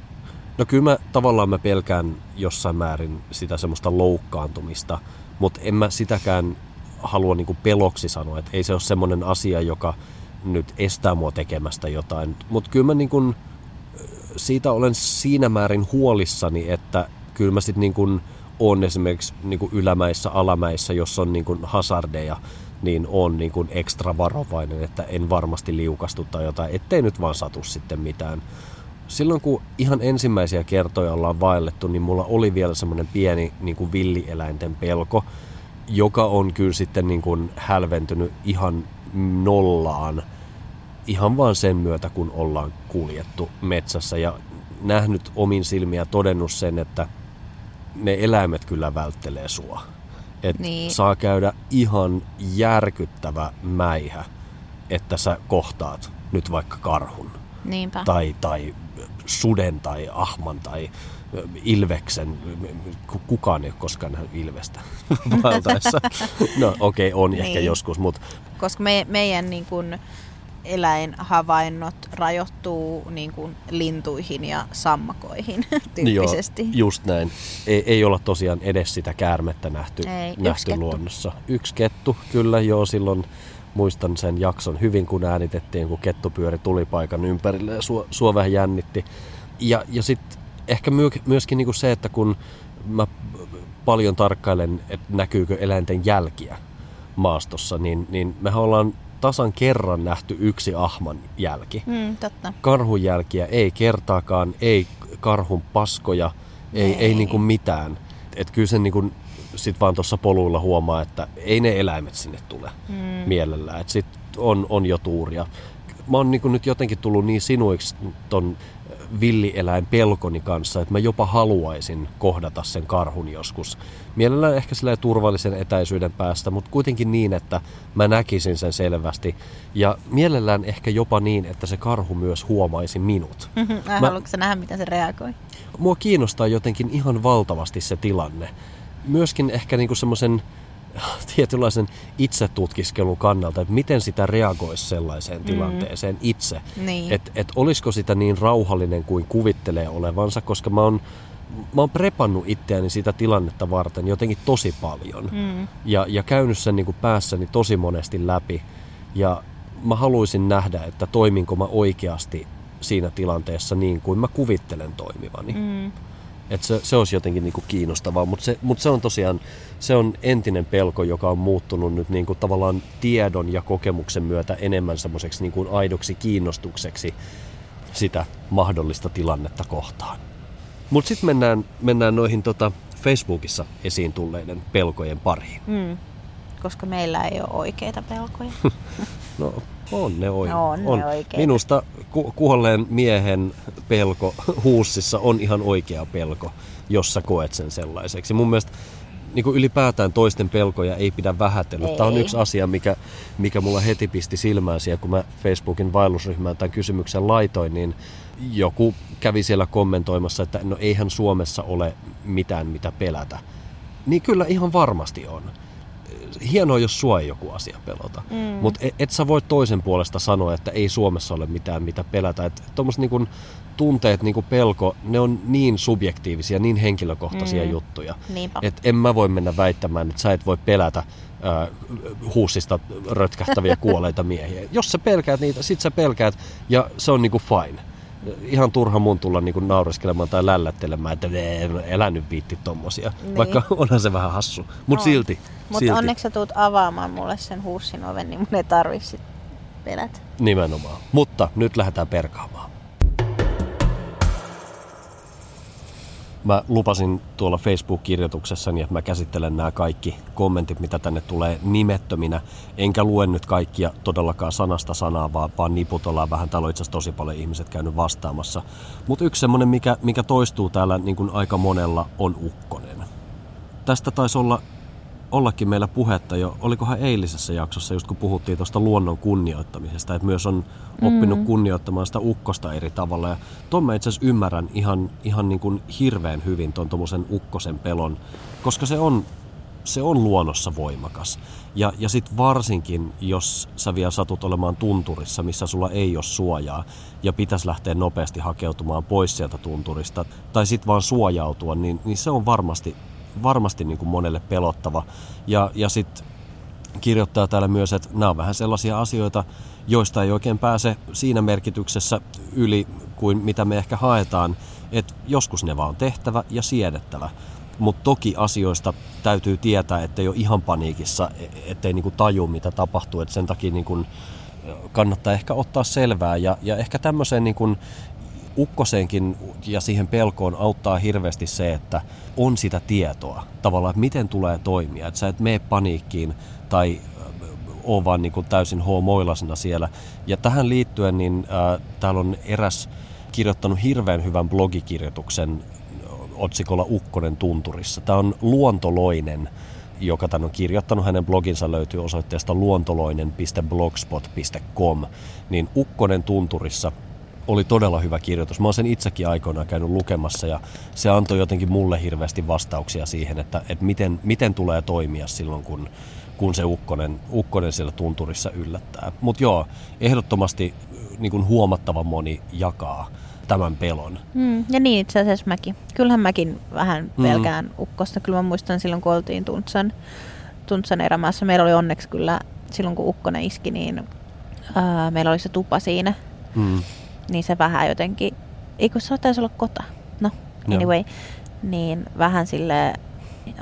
no 0.58 0.66
kyllä 0.66 0.84
mä 0.84 0.98
tavallaan 1.12 1.50
mä 1.50 1.58
pelkään 1.58 2.16
jossain 2.38 2.76
määrin 2.76 3.22
sitä 3.32 3.58
semmoista 3.58 3.98
loukkaantumista, 3.98 5.00
mutta 5.40 5.62
en 5.64 5.76
mä 5.76 5.90
sitäkään 5.90 6.58
halua 7.00 7.36
niin 7.36 7.46
kuin 7.46 7.58
peloksi 7.64 8.10
sanoa, 8.10 8.40
että 8.40 8.52
ei 8.54 8.64
se 8.64 8.74
ole 8.74 8.80
semmoinen 8.80 9.24
asia, 9.24 9.62
joka 9.62 9.94
nyt 10.44 10.74
estää 10.78 11.16
mua 11.16 11.32
tekemästä 11.32 11.90
jotain. 11.90 12.36
Mutta 12.50 12.70
kyllä 12.70 12.86
mä 12.86 12.94
niin 12.94 13.10
kuin, 13.10 13.36
siitä 14.36 14.72
olen 14.72 14.96
siinä 14.96 15.50
määrin 15.50 15.88
huolissani, 15.92 16.72
että 16.72 17.08
kyllä 17.34 17.52
mä 17.52 17.62
sitten 17.62 17.80
niin 17.82 17.94
kuin 17.94 18.22
on 18.60 18.84
esimerkiksi 18.84 19.34
niin 19.44 19.60
kuin 19.60 19.72
ylämäissä, 19.74 20.30
alamäissä, 20.30 20.94
jos 20.94 21.20
on 21.20 21.34
niin 21.34 21.46
kuin 21.46 21.60
hazardeja, 21.64 22.38
niin 22.82 23.08
on 23.10 23.38
niin 23.38 23.52
kuin 23.52 23.68
ekstra 23.72 24.18
varovainen, 24.18 24.84
että 24.84 25.04
en 25.04 25.30
varmasti 25.30 25.78
liukastu 25.78 26.28
tai 26.32 26.44
jotain, 26.44 26.76
ettei 26.76 27.02
nyt 27.02 27.22
vaan 27.22 27.36
satu 27.36 27.64
sitten 27.64 28.00
mitään. 28.00 28.42
Silloin 29.08 29.42
kun 29.42 29.62
ihan 29.78 30.00
ensimmäisiä 30.02 30.64
kertoja 30.64 31.14
ollaan 31.14 31.40
vaellettu, 31.40 31.88
niin 31.88 32.02
mulla 32.02 32.24
oli 32.24 32.54
vielä 32.54 32.74
semmoinen 32.74 33.08
pieni 33.14 33.54
niin 33.62 33.76
kuin 33.76 33.92
villieläinten 33.92 34.76
pelko, 34.76 35.26
joka 35.88 36.26
on 36.26 36.54
kyllä 36.54 36.74
sitten 36.74 37.08
niin 37.08 37.22
kuin 37.22 37.50
hälventynyt 37.56 38.32
ihan 38.46 38.84
nollaan 39.44 40.24
ihan 41.08 41.38
vaan 41.38 41.56
sen 41.56 41.78
myötä, 41.78 42.10
kun 42.10 42.32
ollaan 42.32 42.74
kuljettu 42.88 43.50
metsässä 43.62 44.18
ja 44.18 44.34
nähnyt 44.82 45.32
omin 45.36 45.66
silmiä 45.66 46.06
todennut 46.06 46.52
sen, 46.52 46.80
että 46.80 47.08
ne 47.96 48.18
eläimet 48.20 48.66
kyllä 48.66 48.94
välttelee 48.94 49.48
sua. 49.48 49.84
Et 50.44 50.60
Niin. 50.60 50.92
saa 50.92 51.16
käydä 51.16 51.54
ihan 51.70 52.22
järkyttävä 52.40 53.54
mäihä, 53.64 54.26
että 54.90 55.18
sä 55.18 55.38
kohtaat 55.48 56.12
nyt 56.32 56.52
vaikka 56.52 56.78
karhun 56.78 57.32
Niinpä. 57.66 58.02
tai, 58.06 58.36
tai 58.42 58.76
suden 59.26 59.80
tai 59.80 60.10
ahman 60.14 60.60
tai 60.60 60.90
ilveksen. 61.64 62.38
Ku- 63.08 63.22
Kukaan 63.28 63.64
ei 63.64 63.70
ole 63.70 63.76
koskaan 63.80 64.12
nähnyt 64.12 64.30
ilvestä 64.34 64.80
valtaessa. 65.44 66.00
No 66.58 66.76
okei, 66.80 67.14
okay, 67.14 67.24
on 67.24 67.34
ehkä 67.34 67.44
Niin. 67.44 67.66
joskus, 67.66 68.00
mutta 68.00 68.22
Koska 68.58 68.84
me, 68.84 69.06
meidän 69.10 69.50
niin 69.50 69.66
kun, 69.66 69.98
eläinhavainnot 70.66 71.96
rajoittuu 72.14 73.10
niin 73.10 73.34
kun, 73.34 73.56
lintuihin 73.70 74.46
ja 74.46 74.66
sammakoihin 74.72 75.66
tyyppisesti. 75.96 76.62
Joo, 76.62 76.72
just 76.74 77.06
näin. 77.06 77.32
Ei, 77.68 77.84
ei 77.86 78.04
olla 78.04 78.20
tosiaan 78.20 78.60
edes 78.62 78.94
sitä 78.94 79.14
käärmettä 79.14 79.70
nähty, 79.70 80.04
Ei, 80.10 80.30
yksi 80.30 80.44
nähty 80.44 80.66
kettu. 80.66 80.80
luonnossa. 80.80 81.32
Yksi 81.48 81.76
kettu, 81.76 82.18
kyllä 82.32 82.60
joo, 82.60 82.86
silloin 82.86 83.26
muistan 83.74 84.18
sen 84.18 84.40
jakson 84.40 84.82
hyvin, 84.82 85.06
kun 85.06 85.24
äänitettiin, 85.24 85.88
kun 85.88 85.98
kettu 85.98 86.30
pyöri 86.30 86.58
tulipaikan 86.58 87.26
ympärille 87.26 87.74
ja 87.74 87.82
sua, 87.82 88.06
sua 88.12 88.34
vähän 88.34 88.52
jännitti. 88.52 89.06
Ja, 89.60 89.84
ja 89.90 90.04
sitten 90.04 90.40
ehkä 90.68 90.92
myö, 90.92 91.10
myöskin 91.26 91.58
niinku 91.58 91.74
se, 91.74 91.92
että 91.92 92.10
kun 92.10 92.36
mä 92.86 93.08
paljon 93.86 94.16
tarkkailen, 94.16 94.82
että 94.90 95.06
näkyykö 95.10 95.58
eläinten 95.60 96.06
jälkiä 96.06 96.58
maastossa, 97.16 97.78
niin, 97.78 98.08
niin 98.10 98.36
mehän 98.42 98.62
ollaan 98.62 98.94
tasan 99.22 99.54
kerran 99.54 100.04
nähty 100.04 100.38
yksi 100.40 100.74
ahman 100.76 101.20
jälki 101.38 101.84
Mm, 101.86 102.18
totta. 102.18 102.54
karhun 102.62 103.04
jälkiä 103.04 103.46
ei 103.46 103.72
kertaakaan, 103.72 104.56
ei 104.62 104.88
karhun 105.20 105.62
paskoja, 105.74 106.32
ei, 106.74 106.84
ei. 106.84 106.94
Ei. 106.96 107.14
niinku 107.16 107.38
mitään. 107.38 107.98
Et 108.36 108.52
kyllä 108.52 108.68
sen 108.68 108.84
niinku 108.84 109.12
sit 109.56 109.80
vaan 109.80 109.96
tuossa 109.96 110.18
poluilla 110.18 110.60
huomaa, 110.60 111.02
että 111.02 111.28
ei 111.38 111.60
ne 111.60 111.80
eläimet 111.80 112.16
sinne 112.16 112.40
tule 112.50 112.70
Mm. 112.90 112.96
mielellään. 113.26 113.82
Et 113.82 113.90
sit 113.90 114.06
on, 114.38 114.66
on 114.70 114.86
jo 114.86 114.98
tuuria. 114.98 115.46
Mä 116.08 116.18
oon 116.18 116.32
niinku 116.32 116.48
nyt 116.48 116.66
jotenkin 116.66 116.98
tullut 116.98 117.26
niin 117.26 117.42
sinuiksi 117.42 117.96
ton 118.30 118.58
villieläin 119.20 119.86
pelkoni 119.86 120.40
kanssa, 120.40 120.82
että 120.82 120.92
mä 120.94 121.00
jopa 121.00 121.26
haluaisin 121.26 122.08
kohdata 122.20 122.64
sen 122.64 122.86
karhun 122.86 123.28
joskus. 123.30 123.78
Mielellään 124.16 124.56
ehkä 124.56 124.76
sillä 124.76 124.98
turvallisen 124.98 125.54
etäisyyden 125.54 126.12
päästä, 126.12 126.52
mutta 126.52 126.72
kuitenkin 126.72 127.12
niin, 127.12 127.34
että 127.34 127.62
mä 127.96 128.08
näkisin 128.08 128.58
sen 128.58 128.74
selvästi. 128.74 129.36
Ja 129.76 129.98
mielellään 130.12 130.66
ehkä 130.66 130.92
jopa 130.92 131.20
niin, 131.20 131.46
että 131.46 131.68
se 131.68 131.78
karhu 131.78 132.16
myös 132.16 132.48
huomaisi 132.48 133.00
minut. 133.00 133.50
Mä... 133.88 134.00
Haluatko 134.00 134.38
nähdä, 134.38 134.56
miten 134.56 134.78
se 134.78 134.86
reagoi? 134.86 135.34
Mua 135.78 135.96
kiinnostaa 135.96 136.48
jotenkin 136.48 136.90
ihan 136.90 137.24
valtavasti 137.24 137.82
se 137.82 137.96
tilanne. 137.96 138.50
Myöskin 139.08 139.50
ehkä 139.50 139.78
niinku 139.78 139.96
semmoisen 139.96 140.42
tietynlaisen 141.36 141.88
itsetutkiskelun 142.18 143.18
kannalta, 143.18 143.62
että 143.62 143.74
miten 143.74 144.02
sitä 144.02 144.26
reagoisi 144.26 144.86
sellaiseen 144.86 145.40
mm. 145.40 145.46
tilanteeseen 145.46 146.18
itse. 146.22 146.62
Niin. 146.78 147.14
Että 147.14 147.32
et 147.36 147.48
olisiko 147.56 147.92
sitä 147.92 148.16
niin 148.16 148.38
rauhallinen 148.38 149.04
kuin 149.04 149.26
kuvittelee 149.26 149.90
olevansa, 149.90 150.42
koska 150.42 150.70
mä 150.70 150.82
oon 150.82 151.02
mä 151.74 151.82
oon 151.82 151.90
prepannut 151.90 152.44
itseäni 152.48 152.90
sitä 152.90 153.14
tilannetta 153.14 153.70
varten 153.70 154.08
jotenkin 154.08 154.38
tosi 154.46 154.76
paljon. 154.82 155.30
Mm. 155.32 155.68
Ja, 155.86 156.06
ja 156.10 156.24
käynyt 156.24 156.58
sen 156.58 156.76
niin 156.76 156.86
kuin 156.86 156.98
päässäni 157.02 157.48
tosi 157.48 157.78
monesti 157.78 158.28
läpi. 158.28 158.62
Ja 159.16 159.44
mä 159.84 159.96
haluaisin 159.96 160.50
nähdä, 160.50 160.84
että 160.84 161.08
toiminko 161.08 161.56
mä 161.56 161.66
oikeasti 161.66 162.48
siinä 162.82 163.10
tilanteessa 163.10 163.76
niin 163.76 164.02
kuin 164.02 164.20
mä 164.20 164.28
kuvittelen 164.28 164.94
toimivani. 164.94 165.54
Mm. 165.54 165.92
Et 166.52 166.64
se, 166.64 166.80
se 166.84 166.96
olisi 166.96 167.16
jotenkin 167.16 167.44
niinku 167.44 167.64
kiinnostavaa, 167.68 168.26
mutta 168.26 168.46
se, 168.46 168.58
mut 168.62 168.80
se 168.80 168.90
on 168.90 169.02
tosiaan 169.02 169.40
se 169.80 169.96
on 169.96 170.14
entinen 170.24 170.66
pelko, 170.66 171.04
joka 171.04 171.30
on 171.30 171.38
muuttunut 171.38 171.96
nyt 171.96 172.10
niinku 172.10 172.36
tavallaan 172.36 172.84
tiedon 173.02 173.54
ja 173.54 173.62
kokemuksen 173.62 174.24
myötä 174.24 174.54
enemmän 174.54 174.98
semmoiseksi 174.98 175.44
niinku 175.44 175.68
aidoksi 175.72 176.16
kiinnostukseksi 176.16 177.14
sitä 177.94 178.26
mahdollista 178.50 179.10
tilannetta 179.10 179.64
kohtaan. 179.64 180.20
Mutta 180.90 181.08
sitten 181.08 181.26
mennään, 181.26 181.66
mennään 181.82 182.16
noihin 182.16 182.44
tota 182.44 182.72
Facebookissa 183.02 183.66
esiin 183.84 184.14
tulleiden 184.14 184.62
pelkojen 184.72 185.20
pariin. 185.20 185.62
Mm, 185.68 185.98
koska 186.62 186.86
meillä 186.86 187.24
ei 187.24 187.42
ole 187.42 187.50
oikeita 187.52 188.02
pelkoja. 188.02 188.52
no 189.40 189.54
on 189.92 190.20
ne, 190.20 190.30
oi- 190.30 190.50
no, 190.50 190.70
on, 190.70 190.80
on. 190.86 191.00
ne 191.00 191.06
oikeita. 191.06 191.38
Minusta 191.38 191.84
ku- 192.12 192.34
kuolleen 192.36 192.86
miehen 192.90 193.54
pelko 193.88 194.34
huussissa 194.64 195.20
on 195.20 195.40
ihan 195.40 195.62
oikea 195.62 196.06
pelko, 196.06 196.52
jos 196.90 197.14
sä 197.14 197.22
koet 197.22 197.54
sen 197.54 197.72
sellaiseksi. 197.72 198.34
Mun 198.34 198.50
mielestä 198.50 198.72
niin 199.34 199.44
kuin 199.44 199.58
ylipäätään 199.58 200.14
toisten 200.14 200.50
pelkoja 200.50 200.96
ei 200.96 201.12
pidä 201.12 201.40
vähätellä. 201.40 201.88
Ei. 201.88 201.98
Tämä 201.98 202.10
on 202.10 202.18
yksi 202.18 202.38
asia, 202.38 202.68
mikä, 202.68 202.96
mikä 203.38 203.62
mulla 203.62 203.80
heti 203.80 204.08
pisti 204.08 204.38
silmään 204.38 204.80
siellä, 204.80 205.02
kun 205.02 205.10
mä 205.10 205.24
Facebookin 205.44 205.94
vaellusryhmään 205.94 206.58
tämän 206.58 206.72
kysymyksen 206.72 207.28
laitoin, 207.28 207.74
niin 207.74 207.96
joku 208.52 208.94
kävi 209.20 209.44
siellä 209.44 209.66
kommentoimassa, 209.66 210.44
että 210.44 210.60
no 210.64 210.78
eihän 210.80 211.10
Suomessa 211.10 211.64
ole 211.64 211.94
mitään 212.26 212.68
mitä 212.68 212.92
pelätä. 212.92 213.40
Niin 214.06 214.22
kyllä 214.22 214.46
ihan 214.48 214.74
varmasti 214.74 215.28
on 215.28 215.44
hienoa, 216.52 216.80
jos 216.80 217.00
sua 217.00 217.20
ei 217.20 217.28
joku 217.28 217.50
asia 217.50 217.78
pelota. 217.86 218.22
Mm. 218.30 218.38
Mutta 218.38 218.80
et, 218.84 218.96
et 219.00 219.12
sä 219.12 219.28
voi 219.28 219.42
toisen 219.42 219.82
puolesta 219.82 220.20
sanoa, 220.20 220.54
että 220.54 220.72
ei 220.72 220.90
Suomessa 220.90 221.34
ole 221.34 221.46
mitään 221.46 221.84
mitä 221.84 222.04
pelätä. 222.04 222.46
Että 222.46 222.62
tuommoiset 222.76 223.00
niinku 223.00 223.28
tunteet, 223.78 224.24
niinku 224.24 224.42
pelko, 224.42 224.96
ne 225.04 225.20
on 225.20 225.40
niin 225.46 225.78
subjektiivisia, 225.78 226.60
niin 226.60 226.76
henkilökohtaisia 226.76 227.64
mm. 227.64 227.72
juttuja. 227.72 228.16
Että 228.62 228.82
en 228.86 228.96
mä 228.96 229.16
voi 229.16 229.28
mennä 229.28 229.58
väittämään, 229.58 230.10
että 230.10 230.22
sä 230.22 230.34
et 230.34 230.46
voi 230.46 230.58
pelätä 230.58 231.00
äh, 231.00 231.06
huussista 232.36 232.80
rötkähtäviä 233.10 233.76
kuolleita 233.76 234.24
miehiä. 234.24 234.62
Jos 234.72 234.92
sä 234.92 235.00
pelkäät 235.00 235.40
niitä, 235.40 235.64
sit 235.64 235.82
sä 235.82 235.92
pelkäät 235.92 236.38
ja 236.70 236.90
se 236.98 237.12
on 237.12 237.22
niinku 237.22 237.40
fine 237.40 237.91
ihan 238.42 238.72
turha 238.72 239.00
mun 239.00 239.20
tulla 239.20 239.42
niinku 239.42 239.60
naureskelemaan 239.60 240.30
tai 240.30 240.46
lällättelemään, 240.46 241.14
että 241.14 241.28
elänyt 241.86 242.24
viitti 242.30 242.60
tommosia. 242.64 243.14
Niin. 243.24 243.38
Vaikka 243.38 243.62
onhan 243.70 244.00
se 244.00 244.14
vähän 244.14 244.32
hassu. 244.32 244.66
Mutta 244.88 245.04
silti. 245.04 245.40
Mutta 245.70 245.96
onneksi 245.96 246.22
sä 246.22 246.30
tuut 246.30 246.52
avaamaan 246.56 247.12
mulle 247.12 247.38
sen 247.38 247.64
huussin 247.64 248.06
oven, 248.06 248.30
niin 248.30 248.40
mun 248.40 248.56
ei 248.56 248.64
tarvitse 248.64 249.20
pelätä. 249.84 250.20
Nimenomaan. 250.40 250.98
Mutta 251.12 251.50
nyt 251.56 251.78
lähdetään 251.78 252.08
perkaamaan. 252.08 252.71
Mä 256.44 256.64
lupasin 256.68 257.22
tuolla 257.38 257.58
Facebook-kirjoituksessani, 257.58 258.82
että 258.82 258.94
mä 258.94 259.02
käsittelen 259.02 259.58
nämä 259.58 259.72
kaikki 259.72 260.16
kommentit, 260.36 260.80
mitä 260.80 261.00
tänne 261.00 261.22
tulee 261.22 261.60
nimettöminä. 261.64 262.42
Enkä 262.78 263.04
lue 263.04 263.28
nyt 263.28 263.46
kaikkia 263.46 263.92
todellakaan 264.04 264.52
sanasta 264.52 264.94
sanaa, 264.94 265.34
vaan, 265.34 265.50
vaan 265.58 265.76
niputellaan 265.76 266.30
vähän. 266.30 266.50
Täällä 266.50 266.66
on 266.66 266.70
itse 266.70 266.84
asiassa 266.84 266.92
tosi 266.92 267.12
paljon 267.12 267.38
ihmiset 267.38 267.70
käynyt 267.70 267.96
vastaamassa. 267.96 268.62
Mutta 269.08 269.26
yksi 269.26 269.40
semmonen, 269.40 269.68
mikä, 269.68 269.98
mikä 270.04 270.24
toistuu 270.24 270.70
täällä 270.70 270.98
niin 270.98 271.16
kuin 271.16 271.30
aika 271.34 271.58
monella, 271.58 272.06
on 272.20 272.36
ukkonen. 272.46 273.04
Tästä 273.86 274.12
taisi 274.12 274.38
olla 274.38 274.62
ollakin 275.32 275.70
meillä 275.70 275.88
puhetta 275.88 276.38
jo, 276.38 276.58
olikohan 276.62 277.00
eilisessä 277.00 277.54
jaksossa, 277.54 277.94
just 277.94 278.08
kun 278.08 278.18
puhuttiin 278.18 278.58
tuosta 278.58 278.80
luonnon 278.80 279.18
kunnioittamisesta, 279.18 280.16
että 280.16 280.26
myös 280.26 280.46
on 280.46 280.66
oppinut 281.02 281.40
mm. 281.40 281.46
kunnioittamaan 281.46 282.06
sitä 282.06 282.20
ukkosta 282.20 282.74
eri 282.74 282.90
tavalla. 282.90 283.30
Ja 283.30 283.38
tuon 283.70 283.84
mä 283.84 283.96
itse 283.96 284.10
asiassa 284.10 284.28
ymmärrän 284.28 284.70
ihan, 284.74 285.10
ihan 285.24 285.50
niin 285.50 285.60
kuin 285.60 285.82
hirveän 286.00 286.46
hyvin 286.46 286.74
tuon 286.74 286.90
tuommoisen 286.90 287.26
ukkosen 287.32 287.80
pelon, 287.80 288.18
koska 288.64 288.86
se 288.86 289.00
on, 289.00 289.26
se 289.84 290.02
on 290.02 290.24
luonnossa 290.24 290.76
voimakas. 290.76 291.40
Ja, 291.76 291.94
ja 292.00 292.10
sitten 292.10 292.38
varsinkin, 292.38 293.14
jos 293.22 293.70
sä 293.76 293.96
vielä 293.96 294.12
satut 294.12 294.44
olemaan 294.44 294.76
tunturissa, 294.76 295.44
missä 295.44 295.68
sulla 295.68 295.90
ei 295.90 296.18
ole 296.18 296.24
suojaa, 296.24 296.84
ja 297.24 297.34
pitäisi 297.34 297.68
lähteä 297.68 297.94
nopeasti 297.94 298.40
hakeutumaan 298.40 299.04
pois 299.04 299.38
sieltä 299.38 299.58
tunturista, 299.58 300.26
tai 300.54 300.66
sitten 300.66 300.88
vaan 300.88 301.02
suojautua, 301.02 301.76
niin, 301.76 302.00
niin 302.06 302.18
se 302.18 302.30
on 302.30 302.46
varmasti 302.46 302.96
varmasti 303.44 303.84
niin 303.84 303.98
kuin 303.98 304.10
monelle 304.10 304.40
pelottava. 304.40 305.04
Ja, 305.48 305.72
ja 305.76 305.90
sitten 305.90 306.26
kirjoittaa 307.02 307.48
täällä 307.48 307.68
myös, 307.68 307.94
että 307.94 308.10
nämä 308.14 308.30
on 308.30 308.38
vähän 308.38 308.54
sellaisia 308.54 309.02
asioita, 309.02 309.44
joista 309.88 310.24
ei 310.24 310.32
oikein 310.32 310.58
pääse 310.58 310.98
siinä 311.14 311.42
merkityksessä 311.42 312.22
yli 312.54 312.88
kuin 313.16 313.38
mitä 313.38 313.66
me 313.66 313.78
ehkä 313.78 313.98
haetaan. 313.98 314.58
Että 314.92 315.14
joskus 315.28 315.64
ne 315.64 315.78
vaan 315.78 315.90
on 315.90 315.96
tehtävä 315.96 316.44
ja 316.50 316.62
siedettävä. 316.62 317.30
Mutta 317.80 318.04
toki 318.04 318.34
asioista 318.38 318.94
täytyy 319.24 319.58
tietää, 319.58 320.04
ettei 320.04 320.28
ole 320.28 320.36
ihan 320.38 320.62
paniikissa, 320.62 321.30
e, 321.40 321.72
ettei 321.72 321.94
niinku 321.94 322.12
taju 322.12 322.48
mitä 322.48 322.72
tapahtuu. 322.72 323.22
Et 323.22 323.30
sen 323.30 323.46
takia 323.46 323.72
niinku 323.72 324.06
kannattaa 324.92 325.34
ehkä 325.34 325.54
ottaa 325.54 325.84
selvää. 325.84 326.38
Ja, 326.38 326.58
ja 326.62 326.78
ehkä 326.78 327.00
tämmöiseen 327.00 327.44
niinku 327.44 327.78
ukkoseenkin 328.58 329.38
ja 329.68 329.82
siihen 329.82 330.08
pelkoon 330.08 330.56
auttaa 330.56 330.98
hirveästi 330.98 331.48
se, 331.48 331.74
että 331.74 332.02
on 332.38 332.58
sitä 332.58 332.82
tietoa 332.88 333.44
tavallaan, 333.62 333.92
että 333.92 334.00
miten 334.00 334.28
tulee 334.28 334.58
toimia. 334.58 335.08
Että 335.08 335.20
sä 335.20 335.28
et 335.28 335.40
mene 335.40 335.60
paniikkiin 335.60 336.34
tai 336.70 337.02
ole 337.84 338.06
vaan 338.06 338.22
niin 338.22 338.32
kuin 338.32 338.46
täysin 338.46 338.82
hoomoilasena 338.82 339.56
siellä. 339.56 339.90
Ja 340.28 340.38
tähän 340.38 340.70
liittyen 340.70 341.18
niin 341.18 341.48
äh, 341.52 341.82
täällä 342.00 342.20
on 342.20 342.38
eräs 342.46 342.90
kirjoittanut 343.32 343.84
hirveän 343.84 344.24
hyvän 344.24 344.50
blogikirjoituksen 344.50 345.64
otsikolla 346.36 346.86
Ukkonen 346.90 347.38
tunturissa. 347.38 348.02
Tämä 348.02 348.20
on 348.20 348.36
luontoloinen, 348.42 349.50
joka 350.00 350.28
tämän 350.28 350.46
on 350.46 350.52
kirjoittanut. 350.52 351.06
Hänen 351.06 351.26
bloginsa 351.26 351.72
löytyy 351.72 352.04
osoitteesta 352.04 352.54
luontoloinen.blogspot.com. 352.54 355.06
Niin 355.50 355.70
Ukkonen 355.76 356.24
tunturissa 356.24 356.92
oli 357.48 357.64
todella 357.64 358.00
hyvä 358.00 358.20
kirjoitus. 358.20 358.60
Mä 358.60 358.68
oon 358.68 358.74
sen 358.74 358.86
itsekin 358.86 359.28
aikoinaan 359.28 359.68
käynyt 359.68 359.90
lukemassa 359.90 360.48
ja 360.48 360.60
se 360.96 361.10
antoi 361.10 361.38
jotenkin 361.38 361.72
mulle 361.72 362.02
hirveästi 362.02 362.48
vastauksia 362.48 363.06
siihen, 363.06 363.40
että, 363.40 363.62
että 363.70 363.86
miten, 363.86 364.20
miten 364.24 364.54
tulee 364.54 364.82
toimia 364.82 365.28
silloin, 365.28 365.64
kun, 365.64 365.90
kun 366.38 366.56
se 366.56 366.64
ukkonen, 366.64 367.20
ukkonen 367.34 367.72
siellä 367.72 367.92
tunturissa 367.92 368.52
yllättää. 368.52 369.12
Mutta 369.22 369.44
joo, 369.44 369.68
ehdottomasti 370.02 370.74
niin 371.20 371.32
kuin 371.32 371.48
huomattava 371.48 372.04
moni 372.04 372.42
jakaa 372.54 373.10
tämän 373.48 373.76
pelon. 373.76 374.20
Mm, 374.34 374.66
ja 374.70 374.80
niin 374.80 375.00
itse 375.00 375.20
asiassa 375.20 375.46
mäkin. 375.48 375.76
Kyllähän 375.94 376.20
mäkin 376.20 376.60
vähän 376.74 377.12
mm. 377.18 377.24
pelkään 377.24 377.66
mm. 377.66 377.72
ukkosta. 377.80 378.20
Kyllä 378.20 378.38
mä 378.38 378.42
muistan 378.42 378.80
silloin, 378.80 379.02
kun 379.02 379.14
oltiin 379.14 379.46
Tuntsan, 379.46 379.94
Tuntsan 380.66 381.02
erämaassa. 381.02 381.46
Meillä 381.46 381.64
oli 381.64 381.74
onneksi 381.74 382.10
kyllä 382.10 382.40
silloin, 382.72 382.96
kun 382.96 383.08
ukkonen 383.08 383.44
iski, 383.44 383.72
niin 383.72 384.04
ää, 384.76 385.12
meillä 385.12 385.32
oli 385.32 385.40
se 385.40 385.50
tupa 385.50 385.80
siinä. 385.80 386.14
Mm 386.56 386.82
niin 387.32 387.44
se 387.44 387.58
vähän 387.58 387.88
jotenkin, 387.88 388.36
eikö 388.80 389.00
se 389.00 389.18
taisi 389.18 389.42
olla 389.42 389.52
kota? 389.58 389.84
No, 390.20 390.30
anyway, 390.74 390.98
Joo. 390.98 391.06
niin 391.64 392.06
vähän 392.18 392.48
sille 392.48 392.94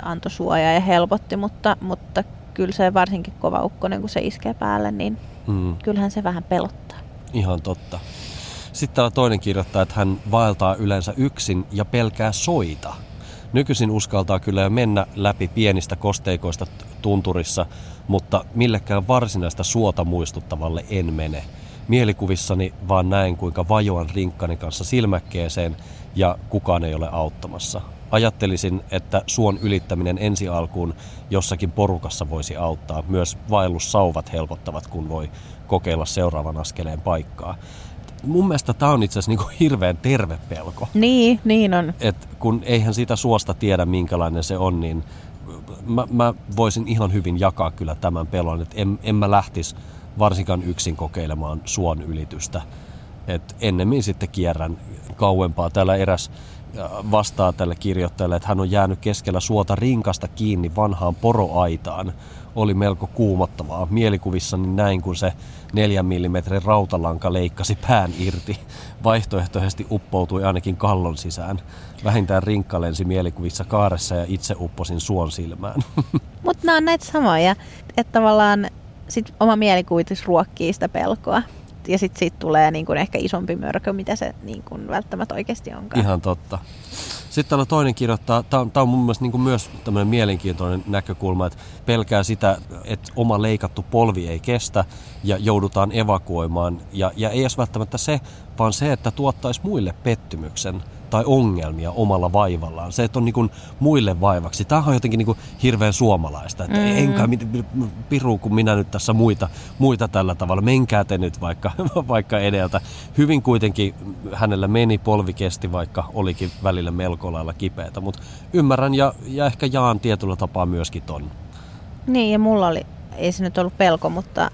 antoi 0.03 0.31
suojaa 0.31 0.71
ja 0.71 0.79
helpotti, 0.79 1.37
mutta, 1.37 1.77
mutta 1.81 2.23
kyllä 2.53 2.71
se 2.71 2.93
varsinkin 2.93 3.33
kova 3.39 3.63
ukkonen, 3.63 3.99
kun 3.99 4.09
se 4.09 4.19
iskee 4.19 4.53
päälle, 4.53 4.91
niin 4.91 5.17
mm. 5.47 5.75
kyllähän 5.75 6.11
se 6.11 6.23
vähän 6.23 6.43
pelottaa. 6.43 6.97
Ihan 7.33 7.61
totta. 7.61 7.99
Sitten 8.73 8.95
täällä 8.95 9.11
toinen 9.11 9.39
kirjoittaa, 9.39 9.81
että 9.81 9.95
hän 9.97 10.17
vaeltaa 10.31 10.75
yleensä 10.75 11.13
yksin 11.17 11.65
ja 11.71 11.85
pelkää 11.85 12.31
soita. 12.31 12.93
Nykyisin 13.53 13.91
uskaltaa 13.91 14.39
kyllä 14.39 14.61
jo 14.61 14.69
mennä 14.69 15.05
läpi 15.15 15.47
pienistä 15.47 15.95
kosteikoista 15.95 16.65
tunturissa, 17.01 17.65
mutta 18.07 18.45
millekään 18.55 19.07
varsinaista 19.07 19.63
suota 19.63 20.05
muistuttavalle 20.05 20.85
en 20.89 21.13
mene 21.13 21.43
Mielikuvissani 21.89 22.73
vaan 22.87 23.09
näen, 23.09 23.37
kuinka 23.37 23.67
vajoan 23.69 24.09
rinkkani 24.15 24.57
kanssa 24.57 24.83
silmäkkeeseen 24.83 25.77
ja 26.15 26.37
kukaan 26.49 26.83
ei 26.83 26.93
ole 26.93 27.09
auttamassa. 27.11 27.81
Ajattelisin, 28.11 28.81
että 28.91 29.21
suon 29.27 29.57
ylittäminen 29.61 30.17
ensi 30.21 30.47
alkuun 30.47 30.93
jossakin 31.29 31.71
porukassa 31.71 32.29
voisi 32.29 32.57
auttaa. 32.57 33.03
Myös 33.07 33.37
vaellussauvat 33.49 34.33
helpottavat, 34.33 34.87
kun 34.87 35.09
voi 35.09 35.31
kokeilla 35.67 36.05
seuraavan 36.05 36.57
askeleen 36.57 37.01
paikkaa. 37.01 37.55
Mun 38.23 38.47
mielestä 38.47 38.73
tämä 38.73 38.91
on 38.91 39.03
itse 39.03 39.19
asiassa 39.19 39.45
niin 39.45 39.57
hirveän 39.59 39.97
terve 39.97 40.37
pelko. 40.49 40.87
Niin, 40.93 41.39
niin 41.45 41.73
on. 41.73 41.93
Et 41.99 42.29
kun 42.39 42.61
eihän 42.65 42.93
siitä 42.93 43.15
suosta 43.15 43.53
tiedä, 43.53 43.85
minkälainen 43.85 44.43
se 44.43 44.57
on, 44.57 44.79
niin 44.79 45.03
mä, 45.87 46.07
mä 46.11 46.33
voisin 46.55 46.87
ihan 46.87 47.13
hyvin 47.13 47.39
jakaa 47.39 47.71
kyllä 47.71 47.95
tämän 47.95 48.27
pelon, 48.27 48.61
että 48.61 48.75
en, 48.77 48.99
en 49.03 49.15
mä 49.15 49.31
lähtisi 49.31 49.75
varsinkaan 50.19 50.63
yksin 50.63 50.95
kokeilemaan 50.95 51.61
suon 51.65 52.01
ylitystä. 52.01 52.61
Et 53.27 53.55
ennemmin 53.61 54.03
sitten 54.03 54.29
kierrän 54.29 54.77
kauempaa. 55.15 55.69
Täällä 55.69 55.95
eräs 55.95 56.31
vastaa 57.11 57.53
tälle 57.53 57.75
kirjoittajalle, 57.75 58.35
että 58.35 58.47
hän 58.47 58.59
on 58.59 58.71
jäänyt 58.71 58.99
keskellä 58.99 59.39
suota 59.39 59.75
rinkasta 59.75 60.27
kiinni 60.27 60.75
vanhaan 60.75 61.15
poroaitaan. 61.15 62.13
Oli 62.55 62.73
melko 62.73 63.07
kuumottavaa. 63.07 63.87
Mielikuvissani 63.89 64.67
näin, 64.67 65.01
kun 65.01 65.15
se 65.15 65.33
neljän 65.73 66.05
millimetrin 66.05 66.63
rautalanka 66.63 67.33
leikkasi 67.33 67.77
pään 67.87 68.11
irti. 68.19 68.59
Vaihtoehtoisesti 69.03 69.87
uppoutui 69.91 70.43
ainakin 70.43 70.77
kallon 70.77 71.17
sisään. 71.17 71.61
Vähintään 72.03 72.43
rinkka 72.43 72.81
lensi 72.81 73.05
mielikuvissa 73.05 73.63
kaaressa 73.63 74.15
ja 74.15 74.25
itse 74.27 74.55
upposin 74.59 74.99
suon 74.99 75.31
silmään. 75.31 75.81
Mutta 76.45 76.65
nämä 76.65 76.77
on 76.77 76.85
näitä 76.85 77.05
samoja, 77.05 77.55
että 77.97 78.11
tavallaan 78.11 78.69
sit 79.09 79.33
oma 79.39 79.55
mielikuvitus 79.55 80.25
ruokkii 80.25 80.73
sitä 80.73 80.89
pelkoa 80.89 81.41
ja 81.87 81.97
sitten 81.97 82.19
siitä 82.19 82.37
tulee 82.39 82.71
niin 82.71 82.85
kuin 82.85 82.97
ehkä 82.97 83.17
isompi 83.21 83.55
mörkö, 83.55 83.93
mitä 83.93 84.15
se 84.15 84.35
niin 84.43 84.63
kuin 84.63 84.87
välttämättä 84.87 85.35
oikeasti 85.35 85.73
onkaan. 85.73 86.01
Ihan 86.01 86.21
totta. 86.21 86.59
Sitten 87.29 87.49
täällä 87.49 87.65
toinen 87.65 87.95
kirjoittaa, 87.95 88.43
tämä 88.43 88.65
on, 88.75 88.89
mun 88.89 88.99
mielestä 88.99 89.25
niin 89.25 89.41
myös 89.41 89.69
tämmöinen 89.83 90.07
mielenkiintoinen 90.07 90.83
näkökulma, 90.87 91.45
että 91.47 91.59
pelkää 91.85 92.23
sitä, 92.23 92.57
että 92.85 93.11
oma 93.15 93.41
leikattu 93.41 93.85
polvi 93.91 94.27
ei 94.27 94.39
kestä 94.39 94.85
ja 95.23 95.37
joudutaan 95.37 95.91
evakuoimaan. 95.91 96.81
Ja, 96.93 97.11
ja 97.15 97.29
ei 97.29 97.41
edes 97.41 97.57
välttämättä 97.57 97.97
se, 97.97 98.19
vaan 98.59 98.73
se, 98.73 98.91
että 98.93 99.11
tuottaisi 99.11 99.61
muille 99.63 99.93
pettymyksen 100.03 100.83
tai 101.09 101.23
ongelmia 101.25 101.91
omalla 101.91 102.33
vaivallaan. 102.33 102.91
Se, 102.91 103.03
että 103.03 103.19
on 103.19 103.25
niin 103.25 103.51
muille 103.79 104.21
vaivaksi. 104.21 104.65
Tämä 104.65 104.83
on 104.87 104.93
jotenkin 104.93 105.17
niin 105.17 105.37
hirveän 105.63 105.93
suomalaista. 105.93 106.63
Että 106.63 106.77
mm. 106.77 106.97
enkä 106.97 107.27
piru, 108.09 108.37
kun 108.37 108.55
minä 108.55 108.75
nyt 108.75 108.91
tässä 108.91 109.13
muita, 109.13 109.49
muita 109.79 110.07
tällä 110.07 110.35
tavalla. 110.35 110.61
Menkää 110.61 111.03
te 111.03 111.17
nyt 111.17 111.41
vaikka, 111.41 111.71
vaikka 112.07 112.39
edeltä. 112.39 112.81
Hyvin 113.17 113.41
kuitenkin 113.41 113.95
hänellä 114.33 114.67
meni, 114.67 114.97
polvi 114.97 115.33
kesti, 115.33 115.71
vaikka 115.71 116.03
olikin 116.13 116.51
välillä 116.63 116.91
melko 116.91 117.33
lailla 117.33 117.53
kipeätä. 117.53 118.01
Mutta 118.01 118.19
ymmärrän 118.53 118.95
ja, 118.95 119.13
ja 119.27 119.45
ehkä 119.45 119.65
jaan 119.65 119.99
tietyllä 119.99 120.35
tapaa 120.35 120.65
myöskin 120.65 121.03
ton. 121.03 121.31
Niin, 122.07 122.31
ja 122.31 122.39
mulla 122.39 122.67
oli, 122.67 122.85
ei 123.17 123.31
se 123.31 123.43
nyt 123.43 123.57
ollut 123.57 123.77
pelko, 123.77 124.09
mutta 124.09 124.51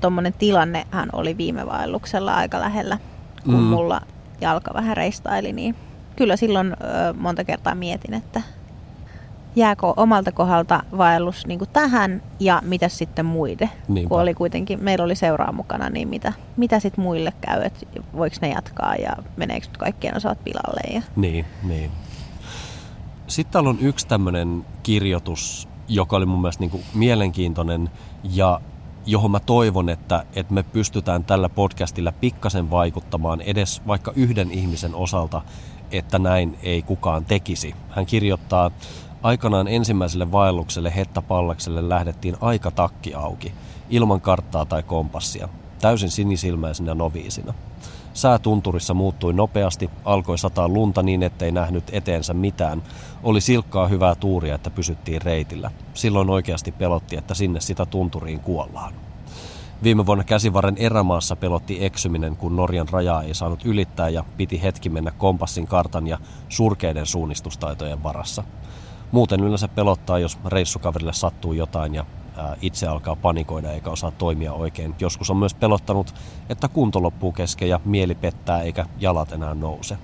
tuommoinen 0.00 0.32
tilannehan 0.32 1.08
oli 1.12 1.36
viime 1.36 1.66
vaelluksella 1.66 2.34
aika 2.34 2.60
lähellä, 2.60 2.98
kun 3.44 3.54
mm. 3.54 3.60
mulla 3.60 4.00
jalka 4.42 4.74
vähän 4.74 4.96
reistaili, 4.96 5.52
niin 5.52 5.74
kyllä 6.16 6.36
silloin 6.36 6.72
ö, 6.72 6.76
monta 7.18 7.44
kertaa 7.44 7.74
mietin, 7.74 8.14
että 8.14 8.42
jääkö 9.56 9.86
omalta 9.96 10.32
kohdalta 10.32 10.82
vaellus 10.96 11.46
niin 11.46 11.60
tähän 11.72 12.22
ja 12.40 12.62
mitä 12.64 12.88
sitten 12.88 13.26
muille. 13.26 13.70
Niinpä. 13.88 14.08
Kun 14.08 14.20
oli 14.20 14.34
kuitenkin, 14.34 14.82
meillä 14.82 15.04
oli 15.04 15.14
seuraa 15.14 15.52
mukana, 15.52 15.90
niin 15.90 16.08
mitä, 16.08 16.32
mitä 16.56 16.80
sitten 16.80 17.04
muille 17.04 17.32
käy, 17.40 17.62
että 17.62 17.86
voiko 18.16 18.36
ne 18.40 18.48
jatkaa 18.48 18.96
ja 18.96 19.12
meneekö 19.36 19.66
nyt 19.66 19.76
kaikkien 19.76 20.16
osat 20.16 20.44
pilalle. 20.44 20.94
Ja... 20.94 21.02
Niin, 21.16 21.44
niin. 21.62 21.90
Sitten 23.26 23.52
täällä 23.52 23.70
on 23.70 23.78
yksi 23.80 24.06
tämmöinen 24.06 24.64
kirjoitus, 24.82 25.68
joka 25.88 26.16
oli 26.16 26.26
mun 26.26 26.40
mielestä 26.40 26.62
niin 26.62 26.70
kuin 26.70 26.82
mielenkiintoinen 26.94 27.90
ja 28.22 28.60
johon 29.06 29.30
mä 29.30 29.40
toivon, 29.40 29.88
että, 29.88 30.24
että 30.34 30.54
me 30.54 30.62
pystytään 30.62 31.24
tällä 31.24 31.48
podcastilla 31.48 32.12
pikkasen 32.12 32.70
vaikuttamaan 32.70 33.40
edes 33.40 33.82
vaikka 33.86 34.12
yhden 34.16 34.50
ihmisen 34.50 34.94
osalta, 34.94 35.42
että 35.90 36.18
näin 36.18 36.58
ei 36.62 36.82
kukaan 36.82 37.24
tekisi. 37.24 37.74
Hän 37.90 38.06
kirjoittaa, 38.06 38.70
aikanaan 39.22 39.68
ensimmäiselle 39.68 40.32
vaellukselle 40.32 40.92
Hetta 40.96 41.22
Pallakselle 41.22 41.88
lähdettiin 41.88 42.36
aika 42.40 42.70
takki 42.70 43.14
auki, 43.14 43.52
ilman 43.90 44.20
karttaa 44.20 44.64
tai 44.64 44.82
kompassia, 44.82 45.48
täysin 45.80 46.10
sinisilmäisenä 46.10 46.94
noviisina. 46.94 47.54
Sää 48.14 48.38
tunturissa 48.38 48.94
muuttui 48.94 49.32
nopeasti, 49.32 49.90
alkoi 50.04 50.38
sataa 50.38 50.68
lunta 50.68 51.02
niin, 51.02 51.22
ettei 51.22 51.52
nähnyt 51.52 51.84
eteensä 51.92 52.34
mitään. 52.34 52.82
Oli 53.22 53.40
silkkaa 53.40 53.88
hyvää 53.88 54.14
tuuria, 54.14 54.54
että 54.54 54.70
pysyttiin 54.70 55.22
reitillä. 55.22 55.70
Silloin 55.94 56.30
oikeasti 56.30 56.72
pelotti, 56.72 57.16
että 57.16 57.34
sinne 57.34 57.60
sitä 57.60 57.86
tunturiin 57.86 58.40
kuollaan. 58.40 58.94
Viime 59.82 60.06
vuonna 60.06 60.24
käsivarren 60.24 60.76
erämaassa 60.78 61.36
pelotti 61.36 61.84
eksyminen, 61.84 62.36
kun 62.36 62.56
Norjan 62.56 62.88
rajaa 62.88 63.22
ei 63.22 63.34
saanut 63.34 63.64
ylittää 63.64 64.08
ja 64.08 64.24
piti 64.36 64.62
hetki 64.62 64.88
mennä 64.88 65.10
kompassin 65.10 65.66
kartan 65.66 66.06
ja 66.06 66.18
surkeiden 66.48 67.06
suunnistustaitojen 67.06 68.02
varassa. 68.02 68.44
Muuten 69.12 69.40
yleensä 69.40 69.68
pelottaa, 69.68 70.18
jos 70.18 70.38
reissukaverille 70.46 71.12
sattuu 71.12 71.52
jotain 71.52 71.94
ja 71.94 72.04
itse 72.62 72.86
alkaa 72.86 73.16
panikoida 73.16 73.72
eikä 73.72 73.90
osaa 73.90 74.10
toimia 74.10 74.52
oikein. 74.52 74.94
Joskus 75.00 75.30
on 75.30 75.36
myös 75.36 75.54
pelottanut, 75.54 76.14
että 76.48 76.68
kunto 76.68 77.02
loppuu 77.02 77.32
kesken 77.32 77.68
ja 77.68 77.80
mieli 77.84 78.14
pettää 78.14 78.62
eikä 78.62 78.86
jalat 78.98 79.32
enää 79.32 79.54
nouse. 79.54 79.98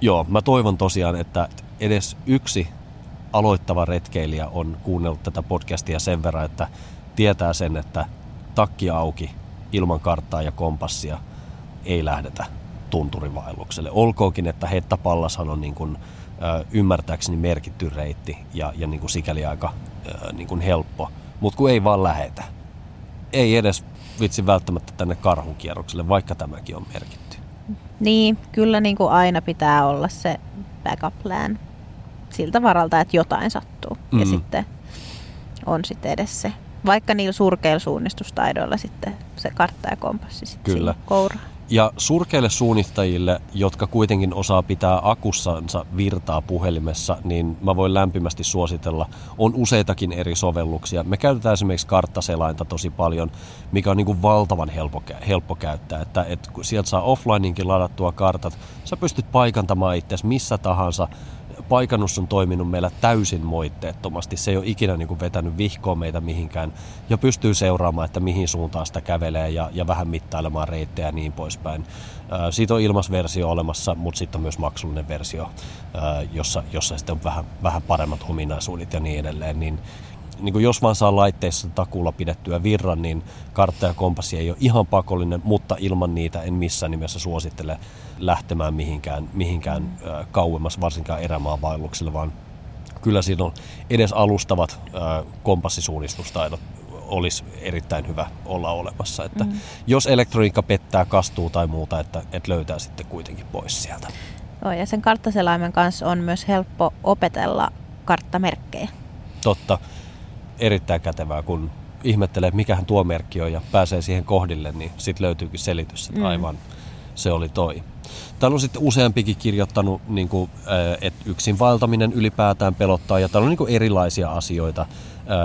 Joo, 0.00 0.26
mä 0.28 0.42
toivon 0.42 0.78
tosiaan, 0.78 1.16
että 1.16 1.48
edes 1.80 2.16
yksi 2.26 2.68
aloittava 3.32 3.84
retkeilijä 3.84 4.46
on 4.46 4.76
kuunnellut 4.82 5.22
tätä 5.22 5.42
podcastia 5.42 5.98
sen 5.98 6.22
verran, 6.22 6.44
että 6.44 6.68
tietää 7.16 7.52
sen, 7.52 7.76
että 7.76 8.06
takki 8.54 8.90
auki 8.90 9.30
ilman 9.72 10.00
karttaa 10.00 10.42
ja 10.42 10.52
kompassia 10.52 11.18
ei 11.84 12.04
lähdetä 12.04 12.46
tunturivaellukselle. 12.90 13.90
Olkoonkin, 13.90 14.46
että 14.46 14.66
Hettapallashan 14.66 15.50
on 15.50 15.60
niin 15.60 15.74
kuin, 15.74 15.98
ymmärtääkseni 16.70 17.36
merkitty 17.36 17.88
reitti 17.88 18.38
ja, 18.54 18.72
ja 18.76 18.86
niin 18.86 19.00
kuin 19.00 19.10
sikäli 19.10 19.44
aika 19.44 19.72
niin 20.32 20.48
kuin 20.48 20.60
helppo– 20.60 21.10
mutta 21.44 21.58
kun 21.58 21.70
ei 21.70 21.84
vaan 21.84 22.02
lähetä. 22.02 22.44
Ei 23.32 23.56
edes 23.56 23.84
vitsi 24.20 24.46
välttämättä 24.46 24.92
tänne 24.96 25.14
karhukierrokselle, 25.14 26.08
vaikka 26.08 26.34
tämäkin 26.34 26.76
on 26.76 26.86
merkitty. 26.92 27.36
Niin, 28.00 28.38
kyllä 28.52 28.80
niin 28.80 28.96
kuin 28.96 29.10
aina 29.10 29.42
pitää 29.42 29.86
olla 29.86 30.08
se 30.08 30.36
backup 30.84 31.22
plan 31.22 31.58
siltä 32.30 32.62
varalta, 32.62 33.00
että 33.00 33.16
jotain 33.16 33.50
sattuu. 33.50 33.98
Mm. 34.12 34.20
Ja 34.20 34.26
sitten 34.26 34.66
on 35.66 35.84
sitten 35.84 36.12
edes 36.12 36.42
se, 36.42 36.52
vaikka 36.86 37.14
niillä 37.14 37.32
surkeilla 37.32 37.78
suunnistustaidoilla 37.78 38.76
sitten 38.76 39.16
se 39.36 39.50
kartta 39.50 39.88
ja 39.90 39.96
kompassi 39.96 40.46
sitten 40.46 40.74
Kyllä. 40.74 40.94
kouraa. 41.06 41.53
Ja 41.70 41.92
surkeille 41.96 42.50
suunnittajille, 42.50 43.40
jotka 43.54 43.86
kuitenkin 43.86 44.34
osaa 44.34 44.62
pitää 44.62 45.00
akussansa 45.02 45.86
virtaa 45.96 46.40
puhelimessa, 46.40 47.16
niin 47.24 47.56
mä 47.60 47.76
voin 47.76 47.94
lämpimästi 47.94 48.44
suositella. 48.44 49.08
On 49.38 49.54
useitakin 49.54 50.12
eri 50.12 50.34
sovelluksia. 50.34 51.04
Me 51.04 51.16
käytetään 51.16 51.52
esimerkiksi 51.52 51.86
karttaselainta 51.86 52.64
tosi 52.64 52.90
paljon, 52.90 53.30
mikä 53.72 53.90
on 53.90 53.96
niin 53.96 54.06
kuin 54.06 54.22
valtavan 54.22 54.68
helppo, 54.68 55.02
helppo 55.28 55.54
käyttää. 55.54 56.02
Että, 56.02 56.24
että 56.28 56.50
sieltä 56.62 56.88
saa 56.88 57.02
offlineinkin 57.02 57.68
ladattua 57.68 58.12
kartat. 58.12 58.58
Sä 58.84 58.96
pystyt 58.96 59.32
paikantamaan 59.32 59.96
itse 59.96 60.16
missä 60.22 60.58
tahansa 60.58 61.08
paikannus 61.68 62.18
on 62.18 62.28
toiminut 62.28 62.70
meillä 62.70 62.90
täysin 63.00 63.46
moitteettomasti. 63.46 64.36
Se 64.36 64.50
ei 64.50 64.56
ole 64.56 64.66
ikinä 64.66 64.96
niin 64.96 65.08
kuin 65.08 65.20
vetänyt 65.20 65.58
vihkoa 65.58 65.94
meitä 65.94 66.20
mihinkään 66.20 66.72
ja 67.08 67.18
pystyy 67.18 67.54
seuraamaan, 67.54 68.04
että 68.04 68.20
mihin 68.20 68.48
suuntaan 68.48 68.86
sitä 68.86 69.00
kävelee 69.00 69.50
ja, 69.50 69.70
ja 69.72 69.86
vähän 69.86 70.08
mittailemaan 70.08 70.68
reittejä 70.68 71.08
ja 71.08 71.12
niin 71.12 71.32
poispäin. 71.32 71.84
Siitä 72.50 72.74
on 72.74 72.80
ilmasversio 72.80 73.50
olemassa, 73.50 73.94
mutta 73.94 74.18
sitten 74.18 74.38
on 74.38 74.42
myös 74.42 74.58
maksullinen 74.58 75.08
versio, 75.08 75.50
jossa, 76.32 76.62
jossa 76.72 76.98
sitten 76.98 77.12
on 77.12 77.24
vähän, 77.24 77.44
vähän 77.62 77.82
paremmat 77.82 78.24
ominaisuudet 78.28 78.92
ja 78.92 79.00
niin 79.00 79.20
edelleen. 79.20 79.60
Niin 79.60 79.78
niin 80.40 80.52
kuin 80.52 80.62
jos 80.62 80.82
vaan 80.82 80.94
saa 80.94 81.16
laitteissa 81.16 81.68
takuulla 81.68 82.12
pidettyä 82.12 82.62
virran, 82.62 83.02
niin 83.02 83.22
kartta 83.52 83.86
ja 83.86 83.94
kompassi 83.94 84.38
ei 84.38 84.50
ole 84.50 84.58
ihan 84.60 84.86
pakollinen, 84.86 85.40
mutta 85.44 85.76
ilman 85.78 86.14
niitä 86.14 86.42
en 86.42 86.54
missään 86.54 86.90
nimessä 86.90 87.18
suosittele 87.18 87.78
lähtemään 88.18 88.74
mihinkään, 88.74 89.28
mihinkään 89.32 89.98
kauemmas, 90.32 90.80
varsinkaan 90.80 91.22
erämaan 91.22 91.60
vaellukselle, 91.60 92.12
vaan 92.12 92.32
kyllä 93.02 93.22
siinä 93.22 93.44
on 93.44 93.52
edes 93.90 94.12
alustavat 94.12 94.80
kompassisuunnistustaidot 95.42 96.60
olisi 97.06 97.44
erittäin 97.60 98.08
hyvä 98.08 98.26
olla 98.44 98.70
olemassa. 98.70 99.24
Että 99.24 99.44
mm. 99.44 99.52
Jos 99.86 100.06
elektroniikka 100.06 100.62
pettää, 100.62 101.04
kastuu 101.04 101.50
tai 101.50 101.66
muuta, 101.66 102.00
että, 102.00 102.22
että 102.32 102.52
löytää 102.52 102.78
sitten 102.78 103.06
kuitenkin 103.06 103.46
pois 103.52 103.82
sieltä. 103.82 104.08
Joo, 104.64 104.72
ja 104.72 104.86
sen 104.86 105.02
karttaselaimen 105.02 105.72
kanssa 105.72 106.06
on 106.06 106.18
myös 106.18 106.48
helppo 106.48 106.92
opetella 107.04 107.72
karttamerkkejä. 108.04 108.88
Totta 109.42 109.78
erittäin 110.58 111.00
kätevää, 111.00 111.42
kun 111.42 111.70
ihmettelee, 112.04 112.48
että 112.48 112.56
mikähän 112.56 112.86
tuo 112.86 113.04
merkki 113.04 113.40
on 113.40 113.52
ja 113.52 113.60
pääsee 113.72 114.02
siihen 114.02 114.24
kohdille, 114.24 114.72
niin 114.72 114.90
sitten 114.98 115.26
löytyykin 115.26 115.60
selitys, 115.60 116.08
että 116.08 116.20
mm. 116.20 116.26
aivan 116.26 116.58
se 117.14 117.32
oli 117.32 117.48
toi. 117.48 117.82
Täällä 118.38 118.54
on 118.54 118.60
sitten 118.60 118.82
useampikin 118.82 119.36
kirjoittanut, 119.36 120.08
niin 120.08 120.28
kuin, 120.28 120.50
että 121.00 121.22
yksin 121.26 121.58
vaeltaminen 121.58 122.12
ylipäätään 122.12 122.74
pelottaa 122.74 123.18
ja 123.18 123.28
täällä 123.28 123.44
on 123.44 123.50
niin 123.50 123.58
kuin 123.58 123.74
erilaisia 123.74 124.32
asioita 124.32 124.86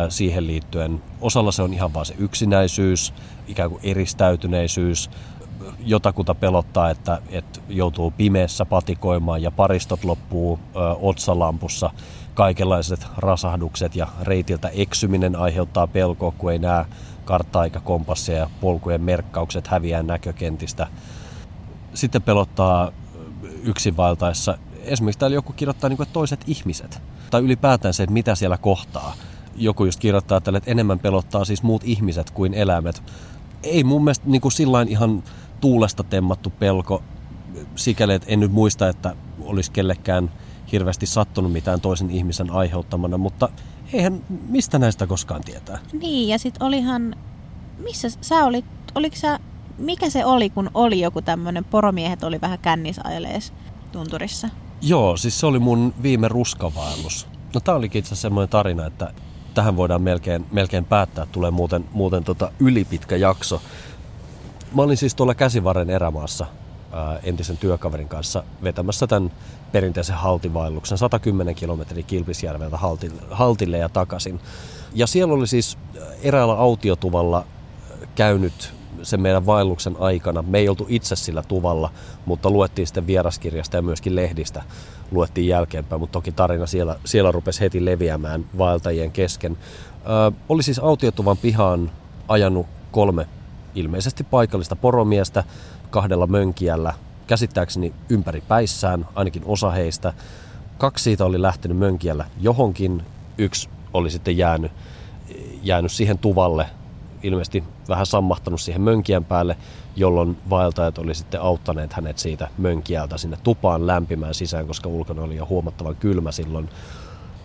siihen 0.10 0.48
liittyen. 0.48 1.02
Osalla 1.22 1.52
se 1.52 1.62
on 1.62 1.74
ihan 1.74 1.94
vaan 1.94 2.06
se 2.06 2.16
yksinäisyys, 2.18 3.14
ikään 3.48 3.70
kuin 3.70 3.80
eristäytyneisyys, 3.84 5.10
jotakuta 5.86 6.36
pelottaa, 6.36 6.90
että, 6.90 7.22
että 7.30 7.60
joutuu 7.70 8.12
pimeässä 8.12 8.66
patikoimaan 8.66 9.42
ja 9.42 9.52
paristot 9.52 10.04
loppuu 10.04 10.60
ö, 10.76 10.80
otsalampussa. 11.02 11.90
Kaikenlaiset 12.34 13.08
rasahdukset 13.18 13.96
ja 13.96 14.08
reitiltä 14.22 14.70
eksyminen 14.70 15.36
aiheuttaa 15.36 15.88
pelkoa, 15.88 16.34
kun 16.38 16.52
ei 16.52 16.60
näe 16.60 16.86
karttaa 17.26 17.64
eikä 17.64 17.80
kompassia 17.80 18.38
ja 18.38 18.50
polkujen 18.62 19.02
merkkaukset 19.02 19.68
häviää 19.68 20.04
näkökentistä. 20.04 20.88
Sitten 21.94 22.22
pelottaa 22.22 22.92
yksin 23.64 23.98
vaeltaessa. 23.98 24.58
Esimerkiksi 24.84 25.20
täällä 25.20 25.36
joku 25.36 25.54
kirjoittaa 25.54 25.90
niin 25.90 25.98
kuin, 25.98 26.10
toiset 26.14 26.44
ihmiset. 26.48 27.02
Tai 27.32 27.42
ylipäätään 27.42 27.94
se, 27.94 28.04
että 28.04 28.14
mitä 28.14 28.36
siellä 28.36 28.58
kohtaa. 28.58 29.14
Joku 29.56 29.86
just 29.86 30.00
kirjoittaa 30.00 30.42
tälle, 30.42 30.58
että 30.58 30.72
enemmän 30.72 31.00
pelottaa 31.00 31.46
siis 31.46 31.64
muut 31.64 31.84
ihmiset 31.86 32.32
kuin 32.32 32.54
eläimet. 32.54 33.04
Ei 33.64 33.84
mun 33.84 34.04
mielestä 34.04 34.26
niin 34.30 34.42
kuin 34.42 34.52
sillain 34.52 34.88
ihan 34.88 35.24
tuulesta 35.62 36.04
temmattu 36.04 36.50
pelko. 36.50 37.04
Sikäli, 37.76 38.14
että 38.14 38.28
en 38.32 38.40
nyt 38.40 38.52
muista, 38.52 38.90
että 38.90 39.16
olisi 39.40 39.72
kellekään 39.72 40.32
hirveästi 40.72 41.06
sattunut 41.06 41.52
mitään 41.52 41.82
toisen 41.82 42.12
ihmisen 42.12 42.52
aiheuttamana, 42.52 43.18
mutta 43.18 43.50
eihän 43.94 44.24
mistä 44.50 44.80
näistä 44.80 45.08
koskaan 45.08 45.42
tietää. 45.44 45.80
Niin, 45.94 46.30
ja 46.30 46.40
sitten 46.40 46.64
olihan, 46.64 47.16
missä 47.78 48.08
sä 48.22 48.46
olit, 48.46 48.66
oliko 48.96 49.16
sä, 49.16 49.40
mikä 49.80 50.10
se 50.10 50.26
oli, 50.26 50.50
kun 50.50 50.72
oli 50.74 51.00
joku 51.00 51.22
tämmöinen, 51.22 51.66
poromiehet 51.66 52.24
oli 52.24 52.42
vähän 52.42 52.60
kännisajelees 52.60 53.54
tunturissa? 53.92 54.50
Joo, 54.82 55.18
siis 55.18 55.40
se 55.40 55.46
oli 55.46 55.60
mun 55.60 55.94
viime 56.04 56.28
ruskavaellus. 56.28 57.28
No 57.54 57.60
tää 57.60 57.76
olikin 57.76 58.00
itse 58.00 58.16
semmoinen 58.16 58.50
tarina, 58.50 58.86
että 58.86 59.14
tähän 59.54 59.78
voidaan 59.78 60.02
melkein, 60.02 60.46
melkein 60.52 60.86
päättää, 60.86 61.26
tulee 61.26 61.52
muuten, 61.52 61.86
muuten 61.92 62.24
tota 62.24 62.52
ylipitkä 62.60 63.16
jakso. 63.16 63.62
Mä 64.76 64.82
olin 64.82 64.98
siis 64.98 65.16
tuolla 65.16 65.36
Käsivarren 65.36 65.90
erämaassa 65.90 66.46
ää, 66.92 67.20
entisen 67.24 67.58
työkaverin 67.58 68.08
kanssa 68.08 68.44
vetämässä 68.64 69.08
tämän 69.08 69.32
perinteisen 69.72 70.16
haltivaelluksen 70.16 70.98
110 70.98 71.56
kilometriä 71.56 72.04
Kilpisjärveltä 72.04 72.78
haltille, 72.78 73.22
haltille 73.32 73.78
ja 73.78 73.90
takaisin. 73.90 74.40
Ja 74.94 75.08
siellä 75.08 75.34
oli 75.34 75.48
siis 75.48 75.78
eräällä 76.24 76.54
autiotuvalla 76.54 77.46
käynyt 78.16 78.79
sen 79.04 79.22
meidän 79.22 79.46
vaelluksen 79.46 79.96
aikana. 80.00 80.42
Me 80.42 80.58
ei 80.58 80.70
oltu 80.70 80.86
itse 80.90 81.16
sillä 81.16 81.44
tuvalla, 81.44 81.92
mutta 82.26 82.50
luettiin 82.50 82.88
sitten 82.88 83.08
vieraskirjasta 83.08 83.78
ja 83.78 83.82
myöskin 83.82 84.16
lehdistä 84.16 84.64
luettiin 85.12 85.48
jälkeenpäin, 85.48 86.00
mutta 86.00 86.14
toki 86.14 86.32
tarina 86.32 86.68
siellä, 86.68 86.96
siellä 87.06 87.32
rupesi 87.32 87.62
heti 87.62 87.86
leviämään 87.86 88.46
vaeltajien 88.58 89.12
kesken. 89.12 89.58
Ö, 90.06 90.32
oli 90.50 90.64
siis 90.64 90.80
autiotuvan 90.80 91.38
pihaan 91.38 91.92
ajanut 92.28 92.68
kolme 92.92 93.28
ilmeisesti 93.76 94.24
paikallista 94.24 94.76
poromiestä 94.76 95.44
kahdella 95.90 96.28
mönkijällä, 96.28 96.94
käsittääkseni 97.28 97.94
ympäri 98.10 98.42
päissään, 98.42 99.06
ainakin 99.16 99.44
osa 99.46 99.72
heistä. 99.72 100.14
Kaksi 100.78 101.04
siitä 101.04 101.26
oli 101.26 101.42
lähtenyt 101.42 101.78
mönkijällä 101.78 102.26
johonkin, 102.42 103.04
yksi 103.38 103.70
oli 103.94 104.10
sitten 104.10 104.38
jäänyt, 104.38 104.72
jäänyt 105.64 105.92
siihen 105.92 106.18
tuvalle, 106.18 106.66
ilmeisesti 107.24 107.64
vähän 107.88 108.06
sammahtanut 108.06 108.62
siihen 108.62 108.82
mönkijän 108.82 109.26
päälle, 109.26 109.58
jolloin 109.96 110.38
vaeltajat 110.50 110.98
oli 110.98 111.16
sitten 111.16 111.42
auttaneet 111.42 111.94
hänet 111.94 112.18
siitä 112.18 112.48
mönkijältä 112.58 113.18
sinne 113.18 113.38
tupaan 113.44 113.88
lämpimään 113.88 114.34
sisään, 114.34 114.68
koska 114.68 114.90
ulkona 114.90 115.22
oli 115.22 115.36
jo 115.36 115.46
huomattavan 115.46 115.96
kylmä 115.96 116.32
silloin. 116.32 116.70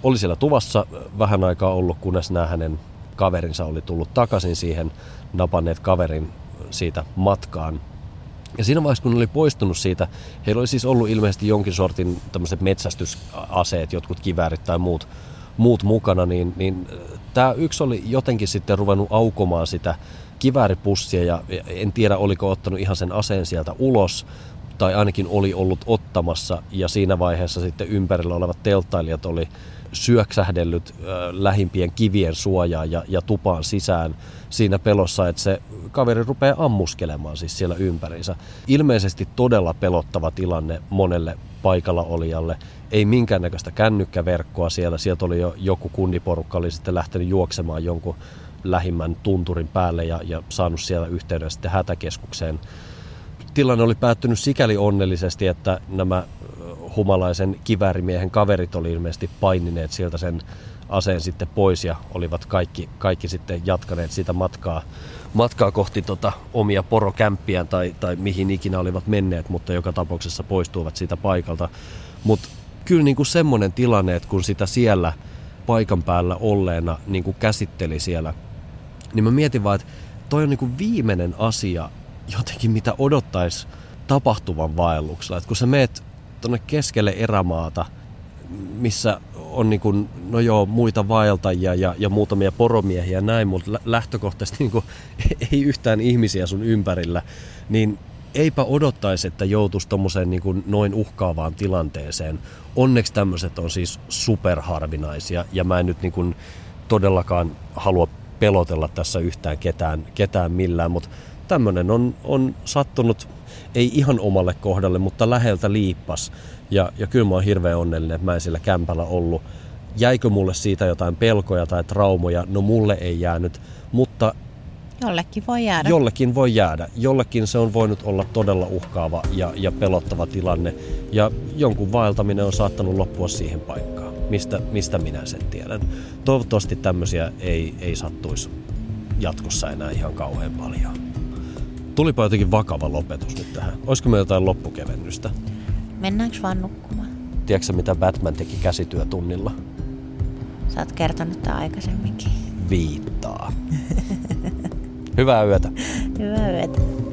Oli 0.02 0.18
siellä 0.18 0.36
tuvassa 0.36 0.86
vähän 1.18 1.44
aikaa 1.44 1.74
ollut, 1.74 1.98
kunnes 2.00 2.30
nämä 2.30 2.46
hänen 2.46 2.80
kaverinsa 3.16 3.64
oli 3.64 3.82
tullut 3.82 4.14
takaisin 4.14 4.56
siihen, 4.56 4.92
napanneet 5.32 5.80
kaverin 5.80 6.30
siitä 6.70 7.04
matkaan. 7.16 7.80
Ja 8.58 8.64
siinä 8.64 8.82
vaiheessa, 8.82 9.02
kun 9.02 9.12
ne 9.12 9.16
oli 9.16 9.26
poistunut 9.26 9.76
siitä, 9.76 10.08
heillä 10.46 10.60
oli 10.60 10.66
siis 10.66 10.84
ollut 10.84 11.08
ilmeisesti 11.08 11.48
jonkin 11.48 11.72
sortin 11.72 12.20
tämmöiset 12.32 12.60
metsästysaseet, 12.60 13.92
jotkut 13.92 14.20
kiväärit 14.20 14.64
tai 14.64 14.78
muut, 14.78 15.08
muut 15.56 15.82
mukana, 15.82 16.26
niin, 16.26 16.52
niin 16.56 16.88
tämä 17.34 17.52
yksi 17.52 17.82
oli 17.82 18.02
jotenkin 18.06 18.48
sitten 18.48 18.78
ruvennut 18.78 19.08
aukomaan 19.10 19.66
sitä 19.66 19.94
kivääripussia 20.38 21.24
ja 21.24 21.42
en 21.66 21.92
tiedä 21.92 22.16
oliko 22.16 22.50
ottanut 22.50 22.80
ihan 22.80 22.96
sen 22.96 23.12
aseen 23.12 23.46
sieltä 23.46 23.74
ulos 23.78 24.26
tai 24.78 24.94
ainakin 24.94 25.26
oli 25.30 25.54
ollut 25.54 25.84
ottamassa. 25.86 26.62
Ja 26.72 26.88
siinä 26.88 27.18
vaiheessa 27.18 27.60
sitten 27.60 27.88
ympärillä 27.88 28.34
olevat 28.34 28.62
telttailijat 28.62 29.26
oli 29.26 29.48
syöksähdellyt 29.92 30.94
lähimpien 31.32 31.92
kivien 31.92 32.34
suojaan 32.34 32.90
ja, 32.90 33.02
ja 33.08 33.22
tupaan 33.22 33.64
sisään 33.64 34.16
siinä 34.56 34.78
pelossa, 34.78 35.28
että 35.28 35.42
se 35.42 35.62
kaveri 35.92 36.22
rupeaa 36.22 36.64
ammuskelemaan 36.64 37.36
siis 37.36 37.58
siellä 37.58 37.74
ympärinsä. 37.74 38.36
Ilmeisesti 38.66 39.28
todella 39.36 39.74
pelottava 39.74 40.30
tilanne 40.30 40.82
monelle 40.90 41.38
paikalla 41.62 42.02
olijalle. 42.02 42.56
Ei 42.90 43.04
minkäännäköistä 43.04 43.70
kännykkäverkkoa 43.70 44.70
siellä. 44.70 44.98
Sieltä 44.98 45.24
oli 45.24 45.40
jo 45.40 45.54
joku 45.56 45.88
kunniporukka 45.88 46.58
oli 46.58 46.70
sitten 46.70 46.94
lähtenyt 46.94 47.28
juoksemaan 47.28 47.84
jonkun 47.84 48.16
lähimmän 48.64 49.16
tunturin 49.22 49.68
päälle 49.68 50.04
ja, 50.04 50.20
ja 50.24 50.42
saanut 50.48 50.80
siellä 50.80 51.06
yhteyden 51.06 51.50
sitten 51.50 51.70
hätäkeskukseen. 51.70 52.60
Tilanne 53.54 53.84
oli 53.84 53.94
päättynyt 53.94 54.38
sikäli 54.38 54.76
onnellisesti, 54.76 55.46
että 55.46 55.80
nämä 55.88 56.24
humalaisen 56.96 57.56
kivärimiehen 57.64 58.30
kaverit 58.30 58.74
oli 58.74 58.92
ilmeisesti 58.92 59.30
painineet 59.40 59.92
sieltä 59.92 60.18
sen 60.18 60.42
aseen 60.88 61.20
sitten 61.20 61.48
pois 61.48 61.84
ja 61.84 61.96
olivat 62.14 62.46
kaikki, 62.46 62.88
kaikki 62.98 63.28
sitten 63.28 63.62
jatkaneet 63.64 64.12
sitä 64.12 64.32
matkaa, 64.32 64.82
matkaa 65.34 65.70
kohti 65.70 66.02
tota 66.02 66.32
omia 66.54 66.82
porokämppiään 66.82 67.68
tai, 67.68 67.94
tai 68.00 68.16
mihin 68.16 68.50
ikinä 68.50 68.78
olivat 68.78 69.06
menneet, 69.06 69.48
mutta 69.48 69.72
joka 69.72 69.92
tapauksessa 69.92 70.42
poistuivat 70.42 70.96
siitä 70.96 71.16
paikalta. 71.16 71.68
Mutta 72.24 72.48
kyllä 72.84 73.02
niin 73.02 73.16
kuin 73.16 73.26
semmoinen 73.26 73.72
tilanne, 73.72 74.16
että 74.16 74.28
kun 74.28 74.44
sitä 74.44 74.66
siellä 74.66 75.12
paikan 75.66 76.02
päällä 76.02 76.36
olleena 76.36 76.98
niin 77.06 77.24
kuin 77.24 77.36
käsitteli 77.40 78.00
siellä, 78.00 78.34
niin 79.14 79.24
mä 79.24 79.30
mietin 79.30 79.64
vaan, 79.64 79.74
että 79.74 79.86
toi 80.28 80.42
on 80.42 80.50
niin 80.50 80.58
kuin 80.58 80.78
viimeinen 80.78 81.34
asia 81.38 81.90
jotenkin, 82.38 82.70
mitä 82.70 82.94
odottaisi 82.98 83.66
tapahtuvan 84.06 84.76
vaelluksella. 84.76 85.38
Että 85.38 85.48
kun 85.48 85.56
sä 85.56 85.66
meet 85.66 86.02
tuonne 86.40 86.58
keskelle 86.66 87.10
erämaata, 87.10 87.84
missä 88.78 89.20
on 89.54 89.70
niin 89.70 89.80
kuin, 89.80 90.08
no 90.30 90.40
joo, 90.40 90.66
muita 90.66 91.08
vaeltajia 91.08 91.74
ja, 91.74 91.94
ja 91.98 92.08
muutamia 92.08 92.52
poromiehiä 92.52 93.18
ja 93.18 93.20
näin, 93.20 93.48
mutta 93.48 93.70
lähtökohtaisesti 93.84 94.64
niin 94.64 94.70
kuin, 94.70 94.84
ei 95.52 95.62
yhtään 95.62 96.00
ihmisiä 96.00 96.46
sun 96.46 96.62
ympärillä, 96.62 97.22
niin 97.68 97.98
eipä 98.34 98.64
odottaisi, 98.64 99.26
että 99.26 99.44
joutuisi 99.44 99.88
tuommoiseen 99.88 100.30
niin 100.30 100.42
kuin 100.42 100.64
noin 100.66 100.94
uhkaavaan 100.94 101.54
tilanteeseen. 101.54 102.38
Onneksi 102.76 103.12
tämmöiset 103.12 103.58
on 103.58 103.70
siis 103.70 104.00
superharvinaisia 104.08 105.44
ja 105.52 105.64
mä 105.64 105.80
en 105.80 105.86
nyt 105.86 106.02
niin 106.02 106.12
kuin 106.12 106.36
todellakaan 106.88 107.56
halua 107.74 108.08
pelotella 108.38 108.88
tässä 108.88 109.18
yhtään 109.18 109.58
ketään, 109.58 110.06
ketään 110.14 110.52
millään, 110.52 110.90
mutta 110.90 111.08
tämmöinen 111.48 111.90
on, 111.90 112.14
on 112.24 112.54
sattunut 112.64 113.28
ei 113.74 113.90
ihan 113.94 114.20
omalle 114.20 114.54
kohdalle, 114.60 114.98
mutta 114.98 115.30
läheltä 115.30 115.72
liippas. 115.72 116.32
Ja, 116.70 116.92
ja 116.98 117.06
kyllä 117.06 117.28
mä 117.28 117.34
oon 117.34 117.44
hirveän 117.44 117.78
onnellinen, 117.78 118.14
että 118.14 118.24
mä 118.24 118.34
en 118.34 118.40
sillä 118.40 118.58
kämpällä 118.58 119.02
ollut. 119.02 119.42
Jäikö 119.96 120.30
mulle 120.30 120.54
siitä 120.54 120.84
jotain 120.84 121.16
pelkoja 121.16 121.66
tai 121.66 121.84
traumoja? 121.84 122.44
No 122.48 122.60
mulle 122.60 122.98
ei 123.00 123.20
jäänyt, 123.20 123.60
mutta 123.92 124.34
Jollekin 125.00 125.44
voi 125.46 125.64
jäädä. 125.64 125.88
Jollekin 125.88 126.34
voi 126.34 126.54
jäädä. 126.54 126.88
Jollekin 126.96 127.46
se 127.46 127.58
on 127.58 127.72
voinut 127.72 128.02
olla 128.04 128.24
todella 128.32 128.66
uhkaava 128.66 129.22
ja, 129.32 129.52
ja 129.56 129.72
pelottava 129.72 130.26
tilanne. 130.26 130.74
Ja 131.12 131.30
jonkun 131.56 131.92
vaeltaminen 131.92 132.44
on 132.44 132.52
saattanut 132.52 132.94
loppua 132.94 133.28
siihen 133.28 133.60
paikkaan. 133.60 134.14
Mistä, 134.30 134.60
mistä 134.72 134.98
minä 134.98 135.26
sen 135.26 135.44
tiedän. 135.50 135.80
Toivottavasti 136.24 136.76
tämmöisiä 136.76 137.32
ei, 137.40 137.74
ei 137.80 137.96
sattuisi 137.96 138.50
jatkossa 139.18 139.70
enää 139.70 139.90
ihan 139.90 140.14
kauhean 140.14 140.52
paljon. 140.52 141.13
Tulipa 141.94 142.22
jotenkin 142.22 142.50
vakava 142.50 142.92
lopetus 142.92 143.38
nyt 143.38 143.52
tähän. 143.52 143.74
Olisiko 143.86 144.08
me 144.08 144.18
jotain 144.18 144.44
loppukevennystä? 144.44 145.30
Mennäänkö 146.00 146.36
vaan 146.42 146.62
nukkumaan? 146.62 147.08
Tiedätkö 147.46 147.72
mitä 147.72 147.94
Batman 147.94 148.34
teki 148.34 148.56
käsityötunnilla? 148.62 149.52
Sä 150.68 150.80
oot 150.80 150.92
kertonut 150.92 151.42
tämän 151.42 151.58
aikaisemminkin. 151.58 152.32
Viittaa. 152.70 153.52
Hyvää 155.18 155.44
yötä. 155.44 155.70
Hyvää 156.18 156.50
yötä. 156.50 157.03